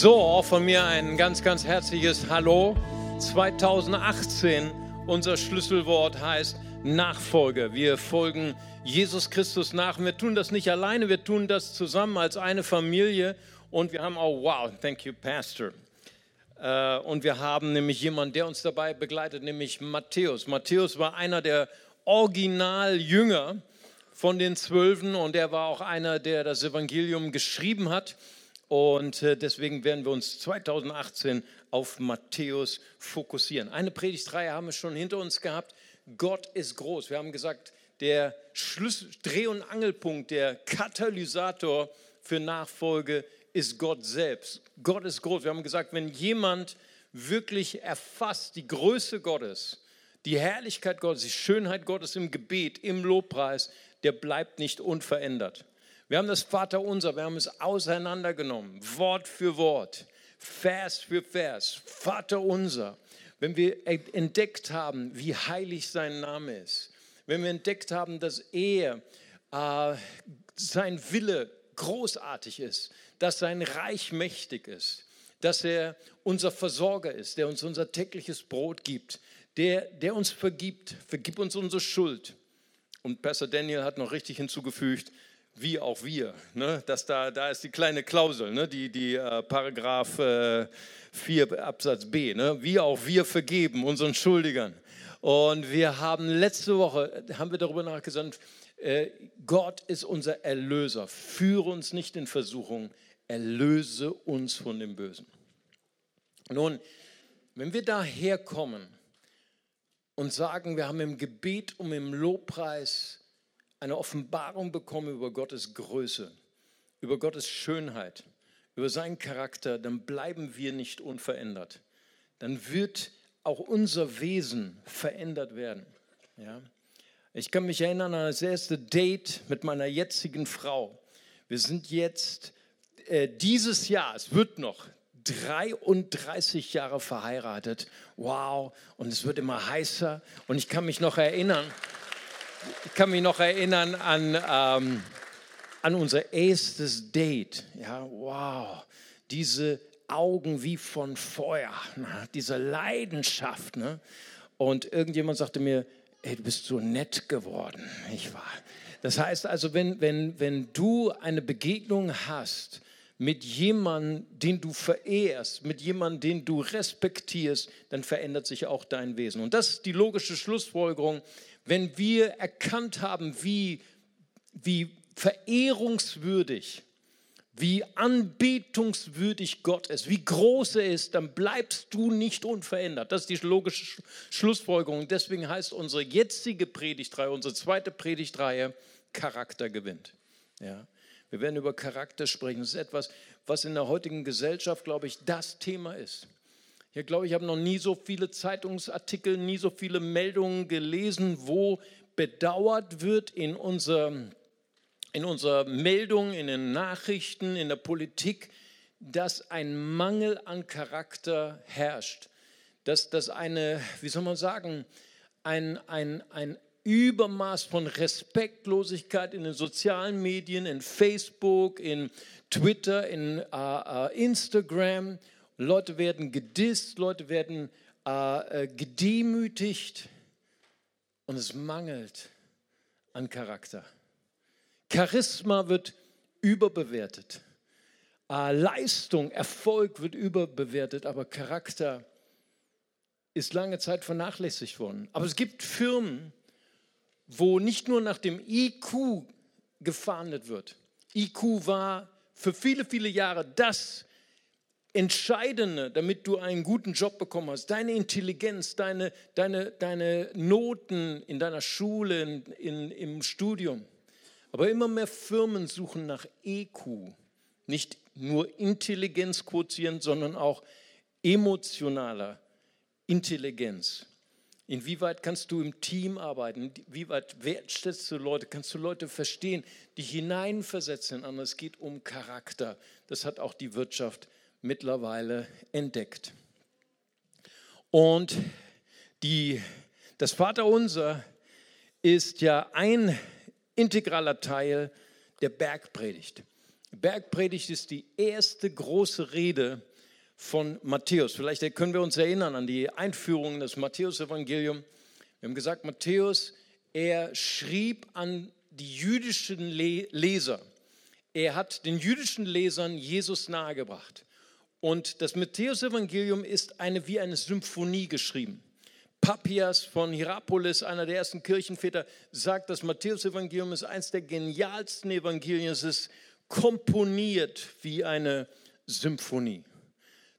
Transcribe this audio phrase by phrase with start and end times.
[0.00, 2.76] So, auch von mir ein ganz, ganz herzliches Hallo.
[3.18, 4.70] 2018,
[5.08, 7.72] unser Schlüsselwort heißt Nachfolge.
[7.72, 9.98] Wir folgen Jesus Christus nach.
[9.98, 13.34] Wir tun das nicht alleine, wir tun das zusammen als eine Familie.
[13.72, 15.72] Und wir haben auch, wow, thank you, Pastor.
[16.62, 20.46] Äh, und wir haben nämlich jemanden, der uns dabei begleitet, nämlich Matthäus.
[20.46, 21.68] Matthäus war einer der
[22.04, 23.56] Originaljünger
[24.12, 28.14] von den Zwölfen und er war auch einer, der das Evangelium geschrieben hat.
[28.68, 33.70] Und äh, deswegen werden wir uns 2018 auf Matthäus fokussieren.
[33.70, 35.74] Eine Predigtreihe haben wir schon hinter uns gehabt.
[36.16, 37.10] Gott ist groß.
[37.10, 44.60] Wir haben gesagt, der Schlüssel, Dreh- und Angelpunkt, der Katalysator für Nachfolge ist Gott selbst.
[44.82, 45.44] Gott ist groß.
[45.44, 46.76] Wir haben gesagt, wenn jemand
[47.12, 49.82] wirklich erfasst die Größe Gottes,
[50.24, 53.70] die Herrlichkeit Gottes, die Schönheit Gottes im Gebet, im Lobpreis,
[54.02, 55.64] der bleibt nicht unverändert.
[56.08, 60.06] Wir haben das Vaterunser, wir haben es auseinandergenommen, Wort für Wort,
[60.38, 62.96] Vers für Vers, Vaterunser.
[63.40, 66.92] Wenn wir entdeckt haben, wie heilig sein Name ist,
[67.26, 69.02] wenn wir entdeckt haben, dass er,
[69.52, 69.94] äh,
[70.56, 75.04] sein Wille großartig ist, dass sein Reich mächtig ist,
[75.42, 79.20] dass er unser Versorger ist, der uns unser tägliches Brot gibt,
[79.58, 82.34] der, der uns vergibt, vergib uns unsere Schuld.
[83.02, 85.12] Und Pastor Daniel hat noch richtig hinzugefügt,
[85.60, 86.34] wie auch wir.
[86.54, 86.82] Ne?
[86.86, 88.68] Das da, da ist die kleine Klausel, ne?
[88.68, 90.66] die, die äh, Paragraph äh,
[91.12, 92.34] 4 Absatz B.
[92.34, 92.62] Ne?
[92.62, 94.74] Wie auch wir vergeben unseren Schuldigern.
[95.20, 98.38] Und wir haben letzte Woche, haben wir darüber nachgesandt,
[98.76, 99.10] äh,
[99.46, 101.08] Gott ist unser Erlöser.
[101.08, 102.90] Führe uns nicht in Versuchung,
[103.26, 105.26] erlöse uns von dem Bösen.
[106.50, 106.78] Nun,
[107.54, 108.86] wenn wir daherkommen
[110.14, 113.20] und sagen, wir haben im Gebet und im Lobpreis
[113.80, 116.32] eine Offenbarung bekommen über Gottes Größe,
[117.00, 118.24] über Gottes Schönheit,
[118.74, 121.80] über seinen Charakter, dann bleiben wir nicht unverändert.
[122.38, 123.12] Dann wird
[123.42, 125.86] auch unser Wesen verändert werden.
[126.36, 126.60] Ja?
[127.34, 130.98] Ich kann mich erinnern an das erste Date mit meiner jetzigen Frau.
[131.48, 132.52] Wir sind jetzt
[133.06, 134.86] äh, dieses Jahr, es wird noch
[135.24, 137.88] 33 Jahre verheiratet.
[138.16, 140.22] Wow, und es wird immer heißer.
[140.46, 141.64] Und ich kann mich noch erinnern,
[142.84, 145.02] ich kann mich noch erinnern an, ähm,
[145.82, 147.64] an unser erstes Date.
[147.80, 148.84] Ja, wow,
[149.30, 152.28] diese Augen wie von Feuer, ne?
[152.34, 153.76] diese Leidenschaft.
[153.76, 154.00] Ne?
[154.56, 155.86] Und irgendjemand sagte mir,
[156.22, 157.88] hey, du bist so nett geworden.
[158.12, 158.42] Ich war.
[159.02, 162.80] Das heißt also, wenn, wenn, wenn du eine Begegnung hast
[163.18, 169.16] mit jemandem, den du verehrst, mit jemandem, den du respektierst, dann verändert sich auch dein
[169.16, 169.42] Wesen.
[169.42, 171.22] Und das ist die logische Schlussfolgerung
[171.68, 173.82] wenn wir erkannt haben, wie,
[174.52, 176.82] wie verehrungswürdig,
[177.54, 183.10] wie anbetungswürdig Gott ist, wie groß er ist, dann bleibst du nicht unverändert.
[183.10, 185.08] Das ist die logische Schlussfolgerung.
[185.08, 188.74] Deswegen heißt unsere jetzige Predigtreihe, unsere zweite Predigtreihe,
[189.12, 190.12] Charakter gewinnt.
[190.60, 190.86] Ja.
[191.30, 192.60] Wir werden über Charakter sprechen.
[192.60, 193.10] Das ist etwas,
[193.46, 196.28] was in der heutigen Gesellschaft, glaube ich, das Thema ist.
[196.94, 201.80] Ich glaube, ich habe noch nie so viele Zeitungsartikel, nie so viele Meldungen gelesen, wo
[202.16, 204.12] bedauert wird in unserer,
[205.12, 208.50] in unserer Meldung, in den Nachrichten, in der Politik,
[209.00, 212.30] dass ein Mangel an Charakter herrscht.
[212.84, 214.86] Dass, dass eine, wie soll man sagen,
[215.42, 222.10] ein, ein, ein Übermaß von Respektlosigkeit in den sozialen Medien, in Facebook, in
[222.48, 225.18] Twitter, in uh, uh, Instagram
[225.58, 227.68] Leute werden gedisst, Leute werden
[228.06, 230.08] äh, äh, gedemütigt
[231.26, 232.30] und es mangelt
[233.12, 233.84] an Charakter.
[234.90, 235.94] Charisma wird
[236.40, 237.40] überbewertet.
[238.30, 242.04] Äh, Leistung, Erfolg wird überbewertet, aber Charakter
[243.34, 245.08] ist lange Zeit vernachlässigt worden.
[245.12, 246.32] Aber es gibt Firmen,
[247.26, 249.24] wo nicht nur nach dem IQ
[249.80, 250.76] gefahndet wird.
[251.14, 254.04] IQ war für viele, viele Jahre das
[254.98, 261.38] Entscheidende, damit du einen guten Job bekommen hast, deine Intelligenz, deine, deine, deine Noten in
[261.38, 263.84] deiner Schule, in, in, im Studium.
[264.50, 267.14] Aber immer mehr Firmen suchen nach EQ,
[267.68, 270.64] nicht nur Intelligenzquotient, sondern auch
[271.22, 272.40] emotionaler
[273.06, 274.04] Intelligenz.
[274.66, 276.72] Inwieweit kannst du im Team arbeiten?
[276.88, 278.46] Inwieweit wertschätzt du Leute?
[278.46, 279.62] Kannst du Leute verstehen,
[279.96, 281.44] die hineinversetzen in andere?
[281.44, 282.76] Es geht um Charakter.
[283.06, 284.26] Das hat auch die Wirtschaft
[284.62, 286.32] mittlerweile entdeckt.
[287.90, 288.36] Und
[289.22, 289.62] die,
[290.18, 291.24] das Vaterunser
[292.02, 293.18] ist ja ein
[293.74, 294.92] integraler Teil
[295.40, 296.42] der Bergpredigt.
[296.90, 299.82] Bergpredigt ist die erste große Rede,
[300.38, 301.34] von Matthäus.
[301.34, 304.84] Vielleicht können wir uns erinnern an die Einführung des Matthäus-Evangelium.
[305.40, 306.54] Wir haben gesagt, Matthäus,
[306.92, 310.60] er schrieb an die jüdischen Leser.
[311.34, 314.24] Er hat den jüdischen Lesern Jesus nahegebracht.
[314.80, 318.62] Und das Matthäus-Evangelium ist eine, wie eine Symphonie geschrieben.
[319.20, 325.72] Papias von Hierapolis, einer der ersten Kirchenväter, sagt, das Matthäus-Evangelium ist eines der genialsten Evangelien.
[325.72, 326.10] Es ist
[326.46, 328.48] komponiert wie eine
[328.86, 329.64] Symphonie.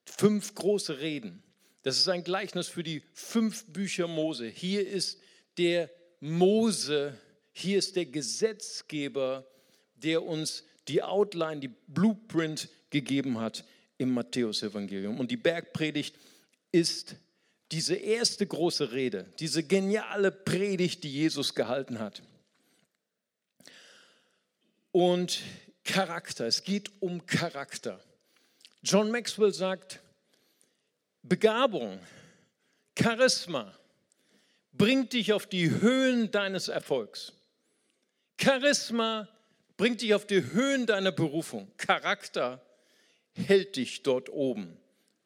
[0.05, 1.43] Fünf große Reden.
[1.83, 4.47] Das ist ein Gleichnis für die fünf Bücher Mose.
[4.47, 5.19] Hier ist
[5.57, 5.89] der
[6.21, 7.17] Mose,
[7.51, 9.45] hier ist der Gesetzgeber,
[9.95, 13.65] der uns die Outline, die Blueprint gegeben hat
[13.99, 15.19] im Matthäusevangelium.
[15.19, 16.15] Und die Bergpredigt
[16.71, 17.15] ist
[17.71, 22.23] diese erste große Rede, diese geniale Predigt, die Jesus gehalten hat.
[24.91, 25.41] Und
[25.83, 27.99] Charakter, es geht um Charakter.
[28.81, 29.99] John Maxwell sagt,
[31.21, 31.99] Begabung,
[32.97, 33.77] Charisma
[34.73, 37.33] bringt dich auf die Höhen deines Erfolgs.
[38.41, 39.27] Charisma
[39.77, 41.69] bringt dich auf die Höhen deiner Berufung.
[41.77, 42.61] Charakter
[43.33, 44.77] hält dich dort oben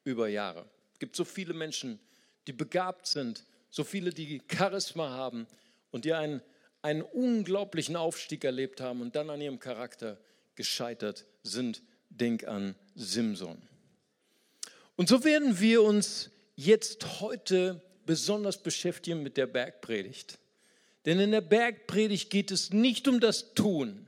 [0.04, 0.66] über Jahre.
[0.94, 2.00] Es gibt so viele Menschen,
[2.48, 5.48] die begabt sind, so viele, die Charisma haben
[5.92, 6.42] und die einen,
[6.82, 10.20] einen unglaublichen Aufstieg erlebt haben und dann an ihrem Charakter
[10.56, 11.82] gescheitert sind.
[12.10, 13.60] Denk an Simson.
[14.96, 20.38] Und so werden wir uns jetzt heute besonders beschäftigen mit der Bergpredigt.
[21.06, 24.08] Denn in der Bergpredigt geht es nicht um das Tun,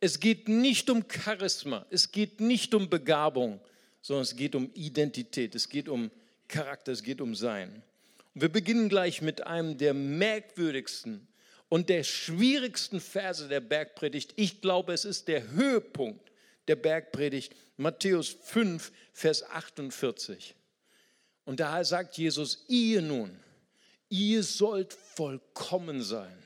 [0.00, 3.60] es geht nicht um Charisma, es geht nicht um Begabung,
[4.00, 6.10] sondern es geht um Identität, es geht um
[6.48, 7.82] Charakter, es geht um Sein.
[8.34, 11.28] Und wir beginnen gleich mit einem der merkwürdigsten
[11.68, 14.32] und der schwierigsten Verse der Bergpredigt.
[14.36, 16.30] Ich glaube, es ist der Höhepunkt
[16.66, 20.54] der Bergpredigt, Matthäus 5, Vers 48.
[21.44, 23.38] Und daher sagt Jesus, ihr nun,
[24.08, 26.36] ihr sollt vollkommen sein,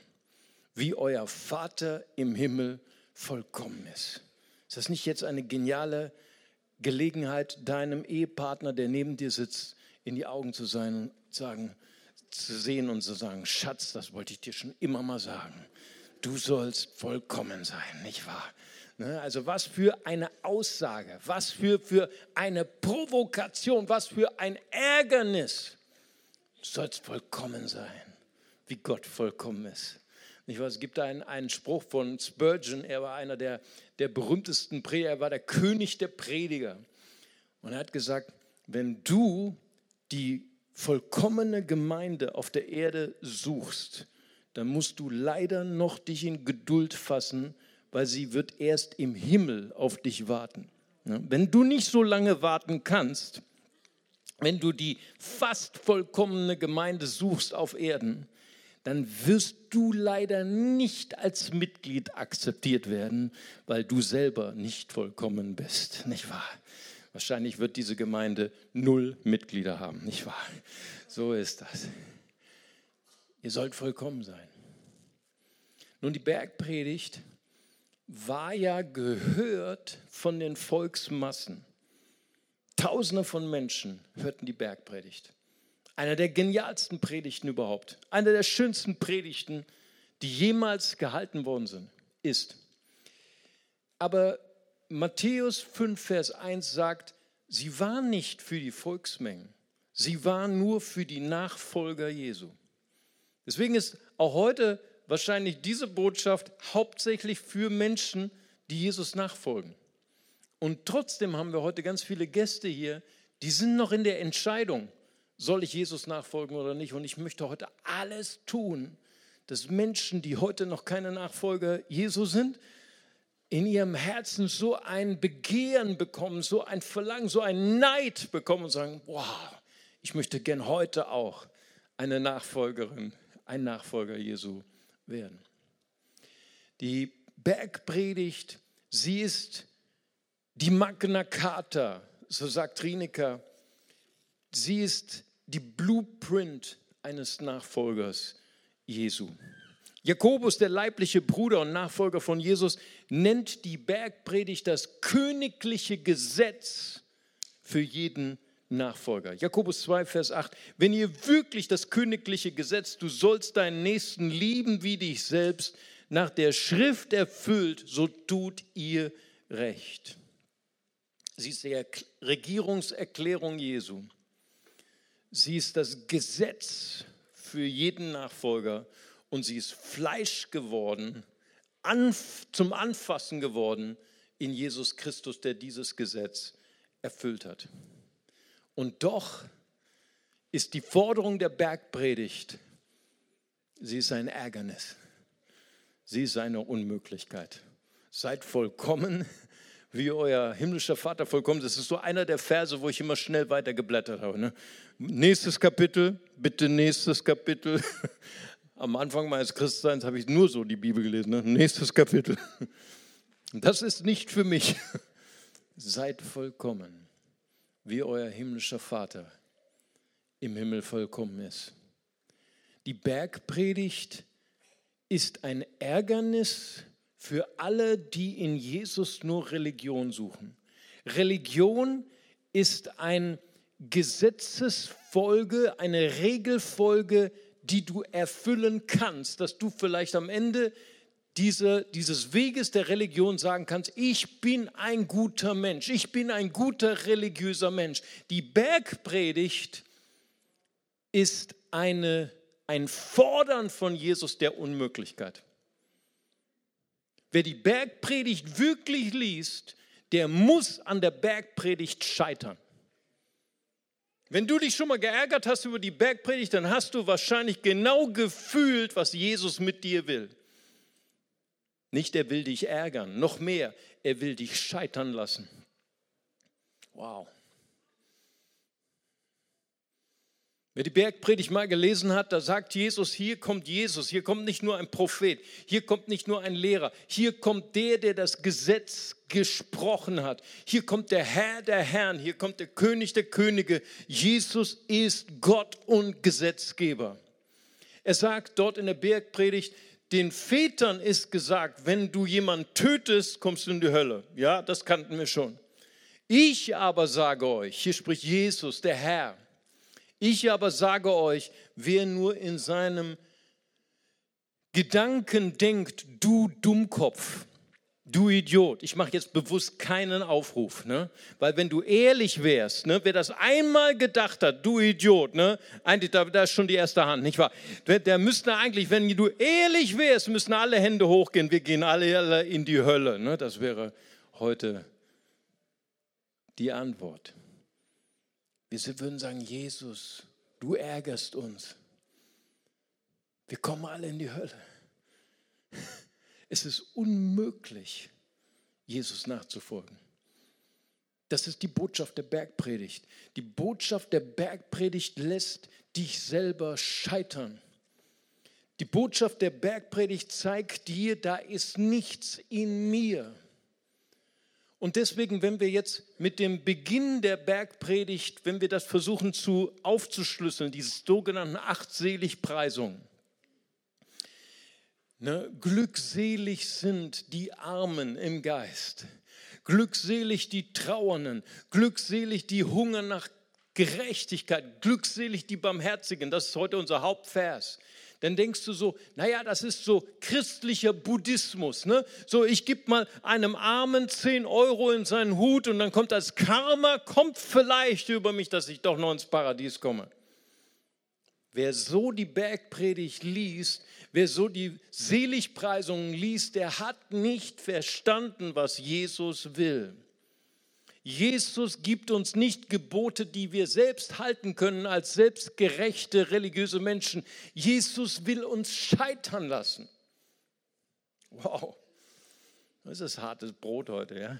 [0.73, 2.79] wie euer Vater im Himmel
[3.15, 4.21] vollkommen ist.
[4.67, 6.11] Ist das nicht jetzt eine geniale
[6.79, 11.75] Gelegenheit, deinem Ehepartner, der neben dir sitzt, in die Augen zu sein und sagen,
[12.29, 15.65] zu sehen und zu sagen, Schatz, das wollte ich dir schon immer mal sagen.
[16.21, 18.43] Du sollst vollkommen sein, nicht wahr?
[18.97, 25.77] Ne, also was für eine Aussage, was für, für eine Provokation, was für ein Ärgernis.
[26.57, 28.01] Du sollst vollkommen sein,
[28.67, 29.99] wie Gott vollkommen ist.
[30.47, 30.67] Nicht wahr?
[30.67, 33.61] Es gibt einen, einen Spruch von Spurgeon, er war einer der,
[33.99, 36.77] der berühmtesten Prediger, er war der König der Prediger.
[37.61, 38.31] Und er hat gesagt,
[38.67, 39.57] wenn du
[40.11, 40.43] die
[40.73, 44.07] vollkommene Gemeinde auf der Erde suchst,
[44.53, 47.55] dann musst du leider noch dich in Geduld fassen,
[47.91, 50.69] weil sie wird erst im Himmel auf dich warten.
[51.05, 53.41] Wenn du nicht so lange warten kannst,
[54.39, 58.27] wenn du die fast vollkommene Gemeinde suchst auf Erden,
[58.85, 63.31] dann wirst du leider nicht als Mitglied akzeptiert werden,
[63.65, 66.47] weil du selber nicht vollkommen bist, nicht wahr?
[67.11, 70.45] Wahrscheinlich wird diese Gemeinde null Mitglieder haben, nicht wahr?
[71.07, 71.87] So ist das.
[73.41, 74.47] Ihr sollt vollkommen sein.
[76.01, 77.21] Nun, die Bergpredigt
[78.07, 81.65] war ja gehört von den Volksmassen.
[82.75, 85.34] Tausende von Menschen hörten die Bergpredigt.
[85.95, 89.65] Einer der genialsten Predigten überhaupt, einer der schönsten Predigten,
[90.21, 91.89] die jemals gehalten worden sind,
[92.21, 92.57] ist.
[93.97, 94.39] Aber
[94.89, 97.15] Matthäus 5, Vers 1 sagt,
[97.47, 99.49] sie war nicht für die Volksmengen,
[99.93, 102.49] sie war nur für die Nachfolger Jesu.
[103.45, 108.31] Deswegen ist auch heute wahrscheinlich diese Botschaft hauptsächlich für Menschen,
[108.69, 109.75] die Jesus nachfolgen.
[110.59, 113.01] Und trotzdem haben wir heute ganz viele Gäste hier,
[113.41, 114.87] die sind noch in der Entscheidung,
[115.37, 116.93] soll ich Jesus nachfolgen oder nicht?
[116.93, 118.97] Und ich möchte heute alles tun,
[119.47, 122.59] dass Menschen, die heute noch keine Nachfolger Jesu sind,
[123.49, 128.69] in ihrem Herzen so ein Begehren bekommen, so ein Verlangen, so ein Neid bekommen und
[128.71, 129.61] sagen, wow,
[130.01, 131.47] ich möchte gern heute auch
[131.97, 133.13] eine Nachfolgerin,
[133.45, 134.63] ein Nachfolger Jesu
[135.05, 135.39] werden.
[136.81, 139.67] Die Bergpredigt, sie ist
[140.55, 143.43] die Magna Carta, so sagt Triniker,
[144.51, 148.35] sie ist die Blueprint eines Nachfolgers
[148.85, 149.29] Jesu.
[150.03, 152.77] Jakobus, der leibliche Bruder und Nachfolger von Jesus,
[153.09, 157.01] nennt die Bergpredigt das königliche Gesetz
[157.63, 158.37] für jeden
[158.69, 159.33] Nachfolger.
[159.33, 160.55] Jakobus 2, Vers 8.
[160.77, 165.75] Wenn ihr wirklich das königliche Gesetz, du sollst deinen Nächsten lieben wie dich selbst,
[166.09, 169.11] nach der Schrift erfüllt, so tut ihr
[169.49, 170.17] recht.
[171.37, 171.83] Sie ist die
[172.21, 174.03] Regierungserklärung Jesu.
[175.37, 178.85] Sie ist das Gesetz für jeden Nachfolger
[179.29, 181.23] und sie ist Fleisch geworden,
[182.53, 183.97] zum Anfassen geworden
[184.37, 186.53] in Jesus Christus, der dieses Gesetz
[187.01, 187.67] erfüllt hat.
[188.75, 189.43] Und doch
[190.53, 192.57] ist die Forderung der Bergpredigt,
[193.81, 194.95] sie ist ein Ärgernis.
[196.05, 197.61] Sie ist eine Unmöglichkeit.
[198.09, 199.25] Seid vollkommen,
[199.91, 201.59] wie euer himmlischer Vater vollkommen.
[201.59, 204.39] Das ist so einer der Verse, wo ich immer schnell weitergeblättert habe.
[204.39, 204.53] Ne?
[204.97, 207.83] Nächstes Kapitel, bitte nächstes Kapitel.
[208.77, 211.31] Am Anfang meines Christseins habe ich nur so die Bibel gelesen.
[211.31, 211.41] Ne?
[211.43, 212.37] Nächstes Kapitel.
[213.53, 214.75] Das ist nicht für mich.
[215.77, 217.07] Seid vollkommen,
[217.85, 219.31] wie euer himmlischer Vater
[220.41, 221.73] im Himmel vollkommen ist.
[222.85, 224.25] Die Bergpredigt
[225.07, 226.83] ist ein Ärgernis
[227.15, 230.57] für alle, die in Jesus nur Religion suchen.
[231.05, 232.03] Religion
[232.51, 233.39] ist eine
[233.79, 237.31] Gesetzesfolge, eine Regelfolge,
[237.63, 240.71] die du erfüllen kannst, dass du vielleicht am Ende
[241.37, 246.53] diese, dieses Weges der Religion sagen kannst, ich bin ein guter Mensch, ich bin ein
[246.53, 248.01] guter religiöser Mensch.
[248.29, 249.83] Die Bergpredigt
[251.11, 252.31] ist eine,
[252.67, 255.43] ein Fordern von Jesus der Unmöglichkeit.
[257.31, 259.75] Wer die Bergpredigt wirklich liest,
[260.13, 262.57] der muss an der Bergpredigt scheitern.
[264.29, 268.07] Wenn du dich schon mal geärgert hast über die Bergpredigt, dann hast du wahrscheinlich genau
[268.07, 270.29] gefühlt, was Jesus mit dir will.
[271.91, 275.47] Nicht, er will dich ärgern, noch mehr, er will dich scheitern lassen.
[276.93, 277.27] Wow.
[280.75, 284.61] Wer die Bergpredigt mal gelesen hat, da sagt Jesus, hier kommt Jesus, hier kommt nicht
[284.61, 289.15] nur ein Prophet, hier kommt nicht nur ein Lehrer, hier kommt der, der das Gesetz
[289.29, 293.81] gesprochen hat, hier kommt der Herr der Herren, hier kommt der König der Könige.
[294.09, 297.17] Jesus ist Gott und Gesetzgeber.
[298.03, 299.73] Er sagt dort in der Bergpredigt,
[300.11, 304.25] den Vätern ist gesagt, wenn du jemanden tötest, kommst du in die Hölle.
[304.35, 305.57] Ja, das kannten wir schon.
[306.27, 309.37] Ich aber sage euch, hier spricht Jesus, der Herr,
[310.19, 313.17] ich aber sage euch, wer nur in seinem
[314.73, 317.45] Gedanken denkt, du Dummkopf,
[318.05, 318.83] du Idiot.
[318.83, 321.09] Ich mache jetzt bewusst keinen Aufruf, ne?
[321.39, 322.99] weil wenn du ehrlich wärst, ne?
[323.03, 325.59] wer das einmal gedacht hat, du Idiot, ne?
[325.83, 327.51] eigentlich da, da ist schon die erste Hand, nicht wahr?
[327.87, 332.43] Der, der müsste eigentlich, wenn du ehrlich wärst, müssen alle Hände hochgehen, wir gehen alle
[332.43, 333.17] in die Hölle.
[333.17, 333.37] Ne?
[333.37, 333.93] Das wäre
[334.39, 334.85] heute
[336.59, 337.33] die Antwort.
[338.69, 340.23] Wir würden sagen, Jesus,
[340.59, 341.75] du ärgerst uns.
[343.47, 344.61] Wir kommen alle in die Hölle.
[346.47, 348.11] Es ist unmöglich,
[348.85, 349.97] Jesus nachzufolgen.
[351.27, 353.07] Das ist die Botschaft der Bergpredigt.
[353.35, 357.59] Die Botschaft der Bergpredigt lässt dich selber scheitern.
[358.79, 363.33] Die Botschaft der Bergpredigt zeigt dir, da ist nichts in mir.
[364.85, 369.71] Und deswegen, wenn wir jetzt mit dem Beginn der Bergpredigt, wenn wir das versuchen zu
[369.81, 373.01] aufzuschlüsseln, diese sogenannten Achtseligpreisungen,
[375.17, 379.07] ne, glückselig sind die Armen im Geist,
[379.63, 383.27] glückselig die Trauernden, glückselig die Hunger nach
[383.73, 387.79] Gerechtigkeit, glückselig die Barmherzigen, das ist heute unser Hauptvers
[388.19, 391.85] dann denkst du so, naja, das ist so christlicher Buddhismus.
[391.85, 392.05] Ne?
[392.27, 396.35] So, ich gebe mal einem Armen 10 Euro in seinen Hut und dann kommt das
[396.35, 400.07] Karma, kommt vielleicht über mich, dass ich doch noch ins Paradies komme.
[401.51, 408.77] Wer so die Bergpredigt liest, wer so die Seligpreisungen liest, der hat nicht verstanden, was
[408.77, 409.95] Jesus will.
[411.07, 417.23] Jesus gibt uns nicht Gebote, die wir selbst halten können als selbstgerechte religiöse Menschen.
[417.53, 419.87] Jesus will uns scheitern lassen.
[421.29, 421.75] Wow,
[422.83, 424.39] das ist hartes Brot heute, ja.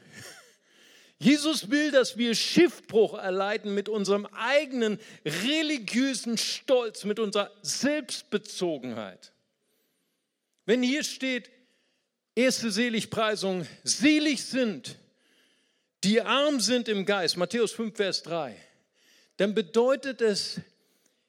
[1.20, 9.34] Jesus will, dass wir Schiffbruch erleiden mit unserem eigenen religiösen Stolz, mit unserer Selbstbezogenheit.
[10.66, 11.52] Wenn hier steht,
[12.34, 14.98] erste Seligpreisung, selig sind,
[16.06, 18.56] die arm sind im Geist, Matthäus 5, Vers 3,
[19.38, 20.62] dann bedeutet es,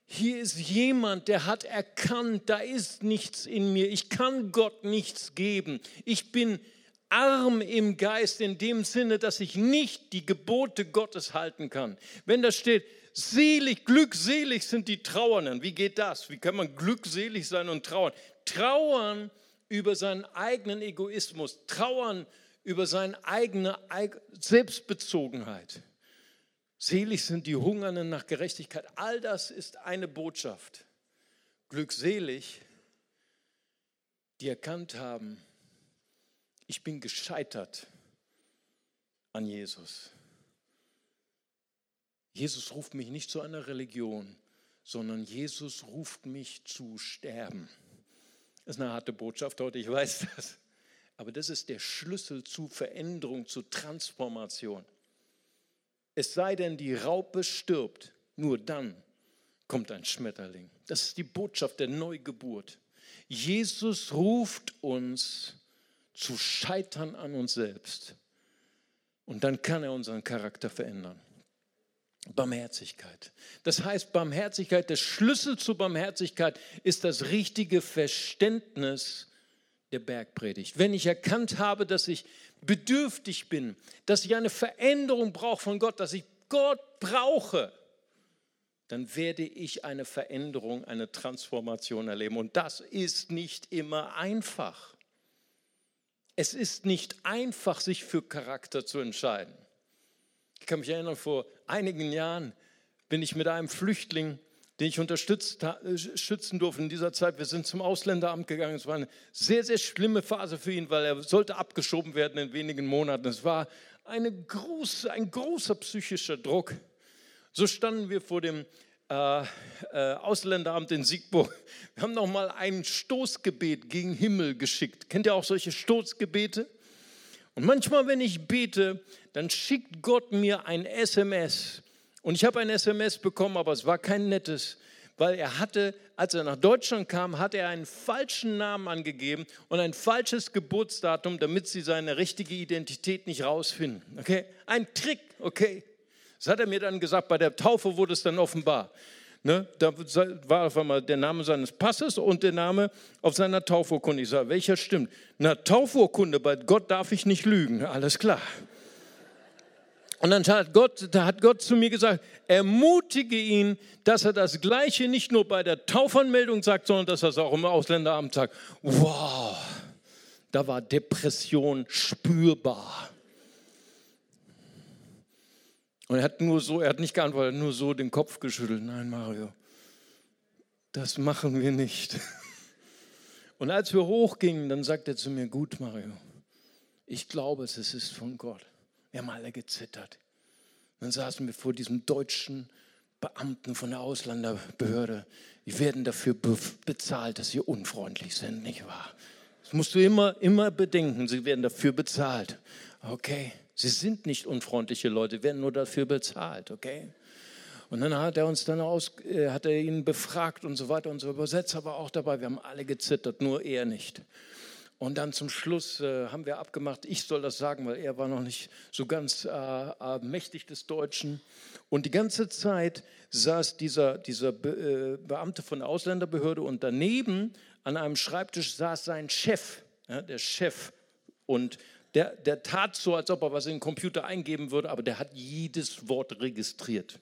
[0.07, 5.35] hier ist jemand, der hat erkannt, da ist nichts in mir, ich kann Gott nichts
[5.35, 6.61] geben, ich bin
[7.09, 11.97] arm im Geist in dem Sinne, dass ich nicht die Gebote Gottes halten kann.
[12.27, 16.29] Wenn da steht, selig, glückselig sind die Trauernden, wie geht das?
[16.29, 18.13] Wie kann man glückselig sein und trauern?
[18.45, 19.31] Trauern
[19.71, 22.27] über seinen eigenen Egoismus, trauern über
[22.87, 23.79] seine eigene
[24.39, 25.83] Selbstbezogenheit.
[26.79, 28.87] Selig sind die Hungernden nach Gerechtigkeit.
[28.97, 30.85] All das ist eine Botschaft.
[31.69, 32.61] Glückselig,
[34.41, 35.43] die erkannt haben,
[36.67, 37.87] ich bin gescheitert
[39.33, 40.11] an Jesus.
[42.33, 44.37] Jesus ruft mich nicht zu einer Religion,
[44.83, 47.69] sondern Jesus ruft mich zu sterben.
[48.65, 50.59] Das ist eine harte Botschaft heute, ich weiß das.
[51.17, 54.85] Aber das ist der Schlüssel zu Veränderung, zu Transformation.
[56.15, 58.97] Es sei denn, die Raupe stirbt, nur dann
[59.69, 60.71] kommt ein Schmetterling.
[60.87, 62.79] Das ist die Botschaft der Neugeburt.
[63.29, 65.55] Jesus ruft uns
[66.15, 68.15] zu scheitern an uns selbst.
[69.25, 71.21] Und dann kann er unseren Charakter verändern.
[72.35, 73.33] Barmherzigkeit.
[73.63, 79.29] Das heißt, Barmherzigkeit, der Schlüssel zur Barmherzigkeit ist das richtige Verständnis
[79.97, 80.79] der Bergpredigt.
[80.79, 82.27] Wenn ich erkannt habe, dass ich
[82.61, 87.73] bedürftig bin, dass ich eine Veränderung brauche von Gott, dass ich Gott brauche,
[88.89, 92.37] dann werde ich eine Veränderung, eine Transformation erleben.
[92.37, 94.95] Und das ist nicht immer einfach.
[96.37, 99.55] Es ist nicht einfach, sich für Charakter zu entscheiden.
[100.61, 102.53] Ich kann mich erinnern, vor einigen Jahren
[103.09, 104.39] bin ich mit einem Flüchtling,
[104.79, 107.39] den ich unterstützen durfte in dieser Zeit.
[107.39, 108.75] Wir sind zum Ausländeramt gegangen.
[108.75, 112.53] Es war eine sehr, sehr schlimme Phase für ihn, weil er sollte abgeschoben werden in
[112.53, 113.27] wenigen Monaten.
[113.27, 113.69] Es war
[114.05, 116.75] eine große, ein großer psychischer Druck.
[117.53, 118.67] So standen wir vor dem
[119.09, 119.43] äh,
[119.93, 121.57] äh, Ausländeramt in Siegburg.
[121.95, 125.09] Wir haben noch mal ein Stoßgebet gegen Himmel geschickt.
[125.09, 126.69] Kennt ihr auch solche Stoßgebete?
[127.55, 129.03] Und manchmal, wenn ich bete,
[129.33, 131.83] dann schickt Gott mir ein SMS.
[132.27, 134.79] Und ich habe ein SMS bekommen, aber es war kein nettes,
[135.17, 139.79] weil er hatte, als er nach Deutschland kam, hat er einen falschen Namen angegeben und
[139.79, 144.03] ein falsches Geburtsdatum, damit sie seine richtige Identität nicht rausfinden.
[144.19, 144.45] Okay?
[144.67, 145.85] Ein Trick, okay?
[146.39, 148.91] Das hat er mir dann gesagt, bei der Taufe wurde es dann offenbar.
[149.45, 149.93] Ne, da
[150.49, 152.91] war auf einmal der Name seines Passes und der Name
[153.23, 154.25] auf seiner Taufurkunde.
[154.25, 155.13] Ich sage, welcher stimmt?
[155.39, 158.41] Na, Taufurkunde, bei Gott darf ich nicht lügen, alles klar.
[160.19, 164.61] Und dann hat Gott, da hat Gott zu mir gesagt, ermutige ihn, dass er das
[164.61, 168.55] Gleiche nicht nur bei der Taufanmeldung sagt, sondern dass er es auch im Ausländeramt sagt.
[168.83, 169.57] Wow,
[170.53, 173.11] da war Depression spürbar.
[176.09, 178.83] Und er hat nur so, er hat nicht geantwortet, nur so den Kopf geschüttelt.
[178.83, 179.53] Nein, Mario,
[180.93, 182.17] das machen wir nicht.
[183.59, 186.13] Und als wir hochgingen, dann sagt er zu mir, gut, Mario,
[187.07, 188.65] ich glaube, es ist von Gott.
[189.17, 190.19] Wir haben alle gezittert.
[191.01, 192.69] Dann saßen wir vor diesem deutschen
[193.19, 195.25] Beamten von der Ausländerbehörde.
[195.65, 199.11] Die werden dafür be bezahlt, dass sie unfreundlich sind, nicht wahr?
[199.65, 201.29] Das musst du immer, immer bedenken.
[201.29, 202.59] Sie werden dafür bezahlt.
[203.01, 203.55] Okay.
[203.75, 207.09] Sie sind nicht unfreundliche Leute, werden nur dafür bezahlt, okay?
[207.89, 211.19] Und dann hat er uns dann aus, äh, hat er ihn befragt und so weiter
[211.19, 211.31] so.
[211.31, 212.39] Übersetzer war auch dabei.
[212.39, 214.21] Wir haben alle gezittert, nur er nicht.
[214.99, 218.29] Und dann zum Schluss äh, haben wir abgemacht, ich soll das sagen, weil er war
[218.29, 221.43] noch nicht so ganz äh, äh, mächtig des Deutschen.
[221.91, 227.53] Und die ganze Zeit saß dieser, dieser Be äh, Beamte von der Ausländerbehörde und daneben
[227.85, 230.95] an einem Schreibtisch saß sein Chef, ja, der Chef.
[231.45, 231.77] Und
[232.15, 235.19] der, der tat so, als ob er was in den Computer eingeben würde, aber der
[235.19, 237.19] hat jedes Wort registriert.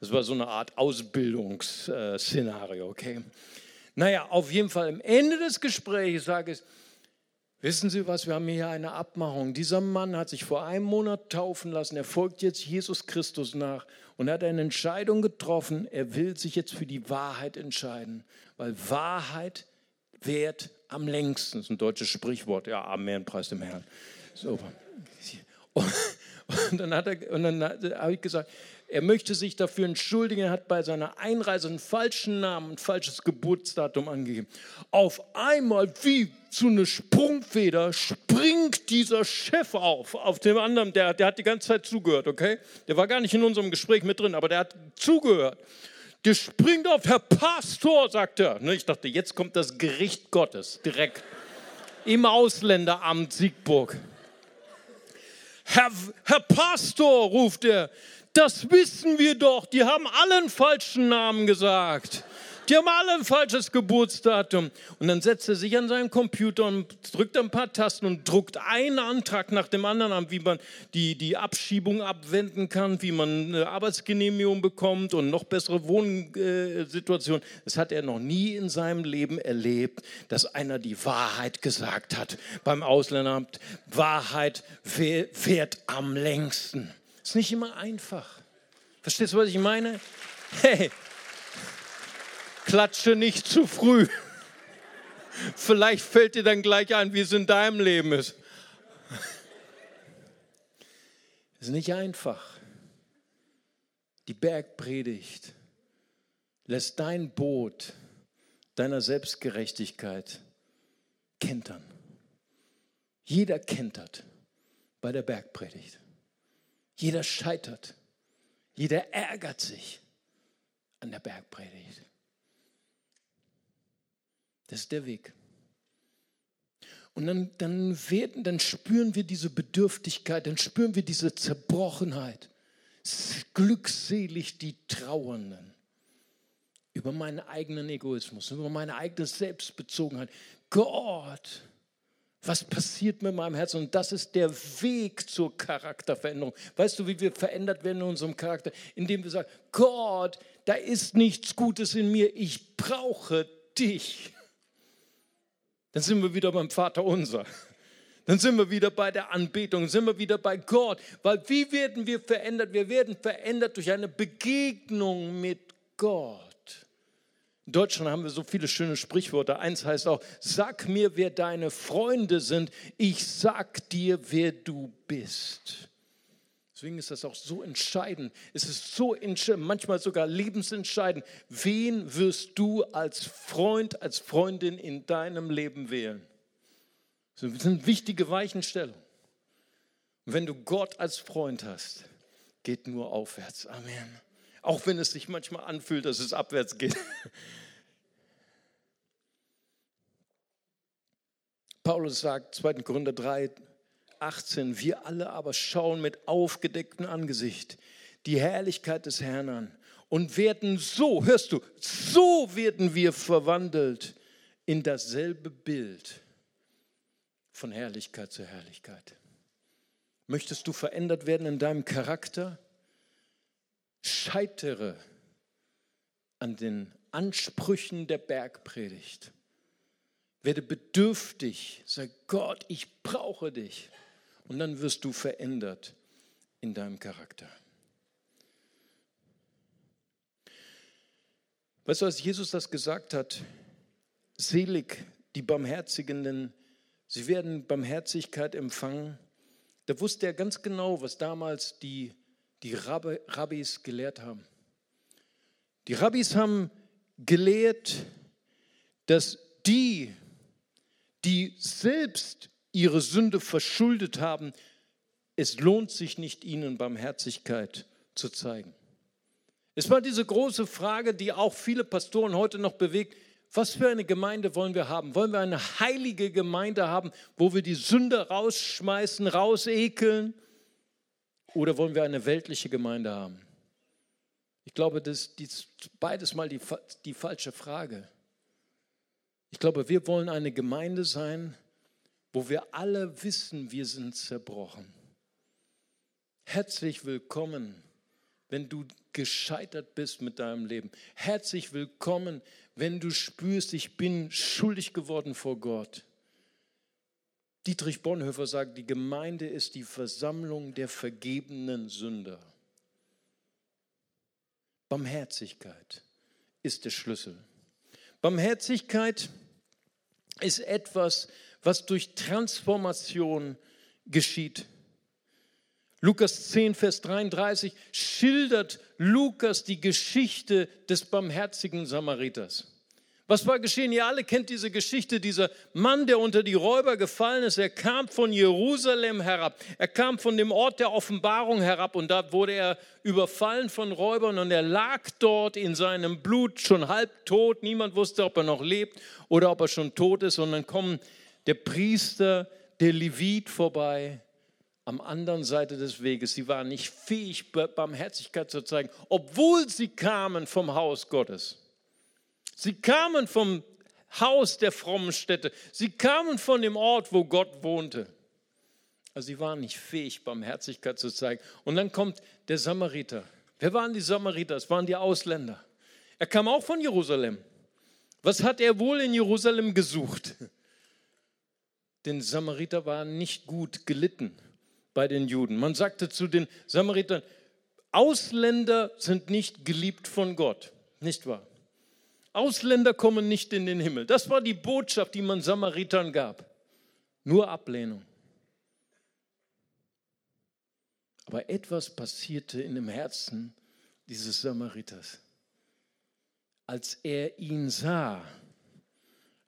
[0.00, 3.20] Das war so eine Art Ausbildungsszenario, okay?
[3.94, 6.62] Naja, auf jeden Fall am Ende des Gesprächs sage ich,
[7.60, 9.54] wissen Sie was, wir haben hier eine Abmachung.
[9.54, 13.86] Dieser Mann hat sich vor einem Monat taufen lassen, er folgt jetzt Jesus Christus nach
[14.16, 18.24] und hat eine Entscheidung getroffen, er will sich jetzt für die Wahrheit entscheiden,
[18.56, 19.66] weil Wahrheit
[20.20, 21.58] währt am längsten.
[21.58, 23.84] Das ist ein deutsches Sprichwort, ja, Amen, preis dem Herrn.
[24.34, 24.58] So.
[26.70, 28.50] Und dann, hat er, und dann habe ich gesagt,
[28.90, 33.22] er möchte sich dafür entschuldigen, er hat bei seiner Einreise einen falschen Namen, ein falsches
[33.22, 34.46] Geburtsdatum angegeben.
[34.90, 41.26] Auf einmal, wie zu einer Sprungfeder, springt dieser Chef auf, auf dem anderen, der, der
[41.26, 42.58] hat die ganze Zeit zugehört, okay?
[42.88, 45.58] Der war gar nicht in unserem Gespräch mit drin, aber der hat zugehört.
[46.24, 48.58] Der springt auf, Herr Pastor, sagt er.
[48.58, 51.22] Ne, ich dachte, jetzt kommt das Gericht Gottes direkt
[52.06, 53.98] im Ausländeramt Siegburg.
[55.78, 55.92] Herr,
[56.24, 57.88] Herr Pastor, ruft er,
[58.32, 62.24] das wissen wir doch, die haben allen falschen Namen gesagt.
[62.68, 64.70] Die haben alle ein falsches Geburtsdatum.
[64.98, 68.58] Und dann setzt er sich an seinen Computer und drückt ein paar Tasten und druckt
[68.58, 70.58] einen Antrag nach dem anderen an, wie man
[70.92, 77.40] die, die Abschiebung abwenden kann, wie man eine Arbeitsgenehmigung bekommt und noch bessere Wohnsituation.
[77.64, 82.36] Das hat er noch nie in seinem Leben erlebt, dass einer die Wahrheit gesagt hat
[82.64, 83.60] beim Ausländeramt.
[83.86, 86.92] Wahrheit fährt am längsten.
[87.22, 88.26] Ist nicht immer einfach.
[89.00, 90.00] Verstehst du, was ich meine?
[90.62, 90.90] Hey,
[92.68, 94.06] klatsche nicht zu früh.
[95.56, 98.34] Vielleicht fällt dir dann gleich ein, wie es in deinem Leben ist.
[101.54, 102.58] Es ist nicht einfach.
[104.28, 105.54] Die Bergpredigt
[106.66, 107.94] lässt dein Boot
[108.74, 110.40] deiner Selbstgerechtigkeit
[111.40, 111.82] kentern.
[113.24, 114.24] Jeder kentert
[115.00, 115.98] bei der Bergpredigt.
[116.96, 117.94] Jeder scheitert.
[118.74, 120.00] Jeder ärgert sich
[121.00, 122.07] an der Bergpredigt.
[124.68, 125.32] Das ist der Weg.
[127.14, 132.48] Und dann, dann, werden, dann spüren wir diese Bedürftigkeit, dann spüren wir diese Zerbrochenheit.
[133.54, 135.74] Glückselig die Trauernden
[136.92, 140.30] über meinen eigenen Egoismus, über meine eigene Selbstbezogenheit.
[140.70, 141.62] Gott,
[142.42, 143.78] was passiert mit meinem Herzen?
[143.78, 144.50] Und das ist der
[144.82, 146.54] Weg zur Charakterveränderung.
[146.76, 148.70] Weißt du, wie wir verändert werden in unserem Charakter?
[148.94, 154.32] Indem wir sagen, Gott, da ist nichts Gutes in mir, ich brauche dich.
[155.98, 157.44] Dann sind wir wieder beim Vater unser.
[158.24, 161.00] Dann sind wir wieder bei der Anbetung, sind wir wieder bei Gott.
[161.24, 162.72] Weil wie werden wir verändert?
[162.72, 166.86] Wir werden verändert durch eine Begegnung mit Gott.
[167.66, 169.58] In Deutschland haben wir so viele schöne Sprichworte.
[169.58, 172.70] Eins heißt auch, sag mir, wer deine Freunde sind.
[172.96, 175.88] Ich sag dir, wer du bist.
[176.78, 178.32] Deswegen ist das auch so entscheidend.
[178.54, 179.16] Es ist so
[179.56, 181.24] manchmal sogar lebensentscheidend.
[181.48, 186.24] Wen wirst du als Freund, als Freundin in deinem Leben wählen?
[187.40, 188.94] Das sind wichtige Weichenstellungen.
[190.24, 192.04] Wenn du Gott als Freund hast,
[192.62, 193.66] geht nur aufwärts.
[193.66, 194.20] Amen.
[194.62, 196.96] Auch wenn es sich manchmal anfühlt, dass es abwärts geht.
[201.82, 202.74] Paulus sagt, 2.
[202.74, 203.50] Korinther 3,
[204.20, 207.78] 18, wir alle aber schauen mit aufgedecktem Angesicht
[208.26, 209.76] die Herrlichkeit des Herrn an
[210.08, 214.14] und werden so, hörst du, so werden wir verwandelt
[214.66, 216.20] in dasselbe Bild
[217.52, 219.16] von Herrlichkeit zu Herrlichkeit.
[220.26, 222.58] Möchtest du verändert werden in deinem Charakter?
[224.02, 224.94] Scheitere
[226.38, 229.32] an den Ansprüchen der Bergpredigt.
[230.42, 231.82] Werde bedürftig.
[231.86, 233.90] Sag Gott, ich brauche dich
[234.48, 235.94] und dann wirst du verändert
[236.60, 237.48] in deinem Charakter.
[241.84, 243.42] Weißt du, als Jesus das gesagt hat,
[244.36, 246.52] selig die Barmherzigen,
[247.06, 249.18] sie werden Barmherzigkeit empfangen,
[249.86, 252.14] da wusste er ganz genau, was damals die,
[252.62, 254.44] die Rabbis gelehrt haben.
[255.86, 256.70] Die Rabbis haben
[257.18, 258.04] gelehrt,
[259.06, 260.14] dass die,
[261.24, 264.52] die selbst ihre Sünde verschuldet haben,
[265.36, 268.74] es lohnt sich nicht, ihnen Barmherzigkeit zu zeigen.
[269.74, 273.16] Es war diese große Frage, die auch viele Pastoren heute noch bewegt.
[273.52, 275.14] Was für eine Gemeinde wollen wir haben?
[275.14, 280.34] Wollen wir eine heilige Gemeinde haben, wo wir die Sünde rausschmeißen, rausekeln?
[281.54, 283.40] Oder wollen wir eine weltliche Gemeinde haben?
[284.64, 285.68] Ich glaube, das ist
[286.00, 286.60] beides mal die,
[287.04, 288.08] die falsche Frage.
[289.50, 291.54] Ich glaube, wir wollen eine Gemeinde sein,
[292.32, 294.92] wo wir alle wissen, wir sind zerbrochen.
[296.44, 297.82] Herzlich willkommen,
[298.48, 300.90] wenn du gescheitert bist mit deinem Leben.
[301.14, 302.40] Herzlich willkommen,
[302.74, 306.04] wenn du spürst, ich bin schuldig geworden vor Gott.
[307.66, 312.40] Dietrich Bonhoeffer sagt, die Gemeinde ist die Versammlung der vergebenen Sünder.
[314.88, 316.02] Barmherzigkeit
[316.62, 317.36] ist der Schlüssel.
[318.22, 319.28] Barmherzigkeit
[320.40, 321.28] ist etwas,
[321.68, 323.58] was durch Transformation
[324.06, 324.64] geschieht.
[326.00, 332.72] Lukas 10, Vers 33 schildert Lukas die Geschichte des barmherzigen Samariters.
[333.26, 333.92] Was war geschehen?
[333.92, 335.20] Ihr alle kennt diese Geschichte.
[335.20, 339.62] Dieser Mann, der unter die Räuber gefallen ist, er kam von Jerusalem herab.
[339.76, 344.38] Er kam von dem Ort der Offenbarung herab und da wurde er überfallen von Räubern
[344.38, 347.62] und er lag dort in seinem Blut schon halb tot.
[347.62, 350.38] Niemand wusste, ob er noch lebt oder ob er schon tot ist.
[350.38, 350.98] Und dann kommen
[351.48, 352.46] der Priester,
[352.78, 354.20] der Levit vorbei
[354.84, 356.34] am anderen Seite des Weges.
[356.34, 361.56] Sie waren nicht fähig, Barmherzigkeit zu zeigen, obwohl sie kamen vom Haus Gottes.
[362.54, 363.62] Sie kamen vom
[364.20, 365.50] Haus der frommen Städte.
[365.72, 368.06] Sie kamen von dem Ort, wo Gott wohnte.
[369.14, 371.42] Also sie waren nicht fähig, Barmherzigkeit zu zeigen.
[371.64, 373.24] Und dann kommt der Samariter.
[373.58, 374.56] Wer waren die Samariter?
[374.56, 375.64] Es waren die Ausländer.
[376.18, 377.38] Er kam auch von Jerusalem.
[378.22, 380.34] Was hat er wohl in Jerusalem gesucht?
[382.08, 384.34] Den Samariter waren nicht gut gelitten
[384.94, 385.58] bei den Juden.
[385.58, 387.22] Man sagte zu den Samaritern,
[387.92, 391.46] Ausländer sind nicht geliebt von Gott, nicht wahr?
[392.32, 394.06] Ausländer kommen nicht in den Himmel.
[394.06, 396.50] Das war die Botschaft, die man Samaritern gab.
[397.24, 398.02] Nur Ablehnung.
[401.26, 403.54] Aber etwas passierte in dem Herzen
[404.06, 405.18] dieses Samariters.
[406.66, 408.24] Als er ihn sah,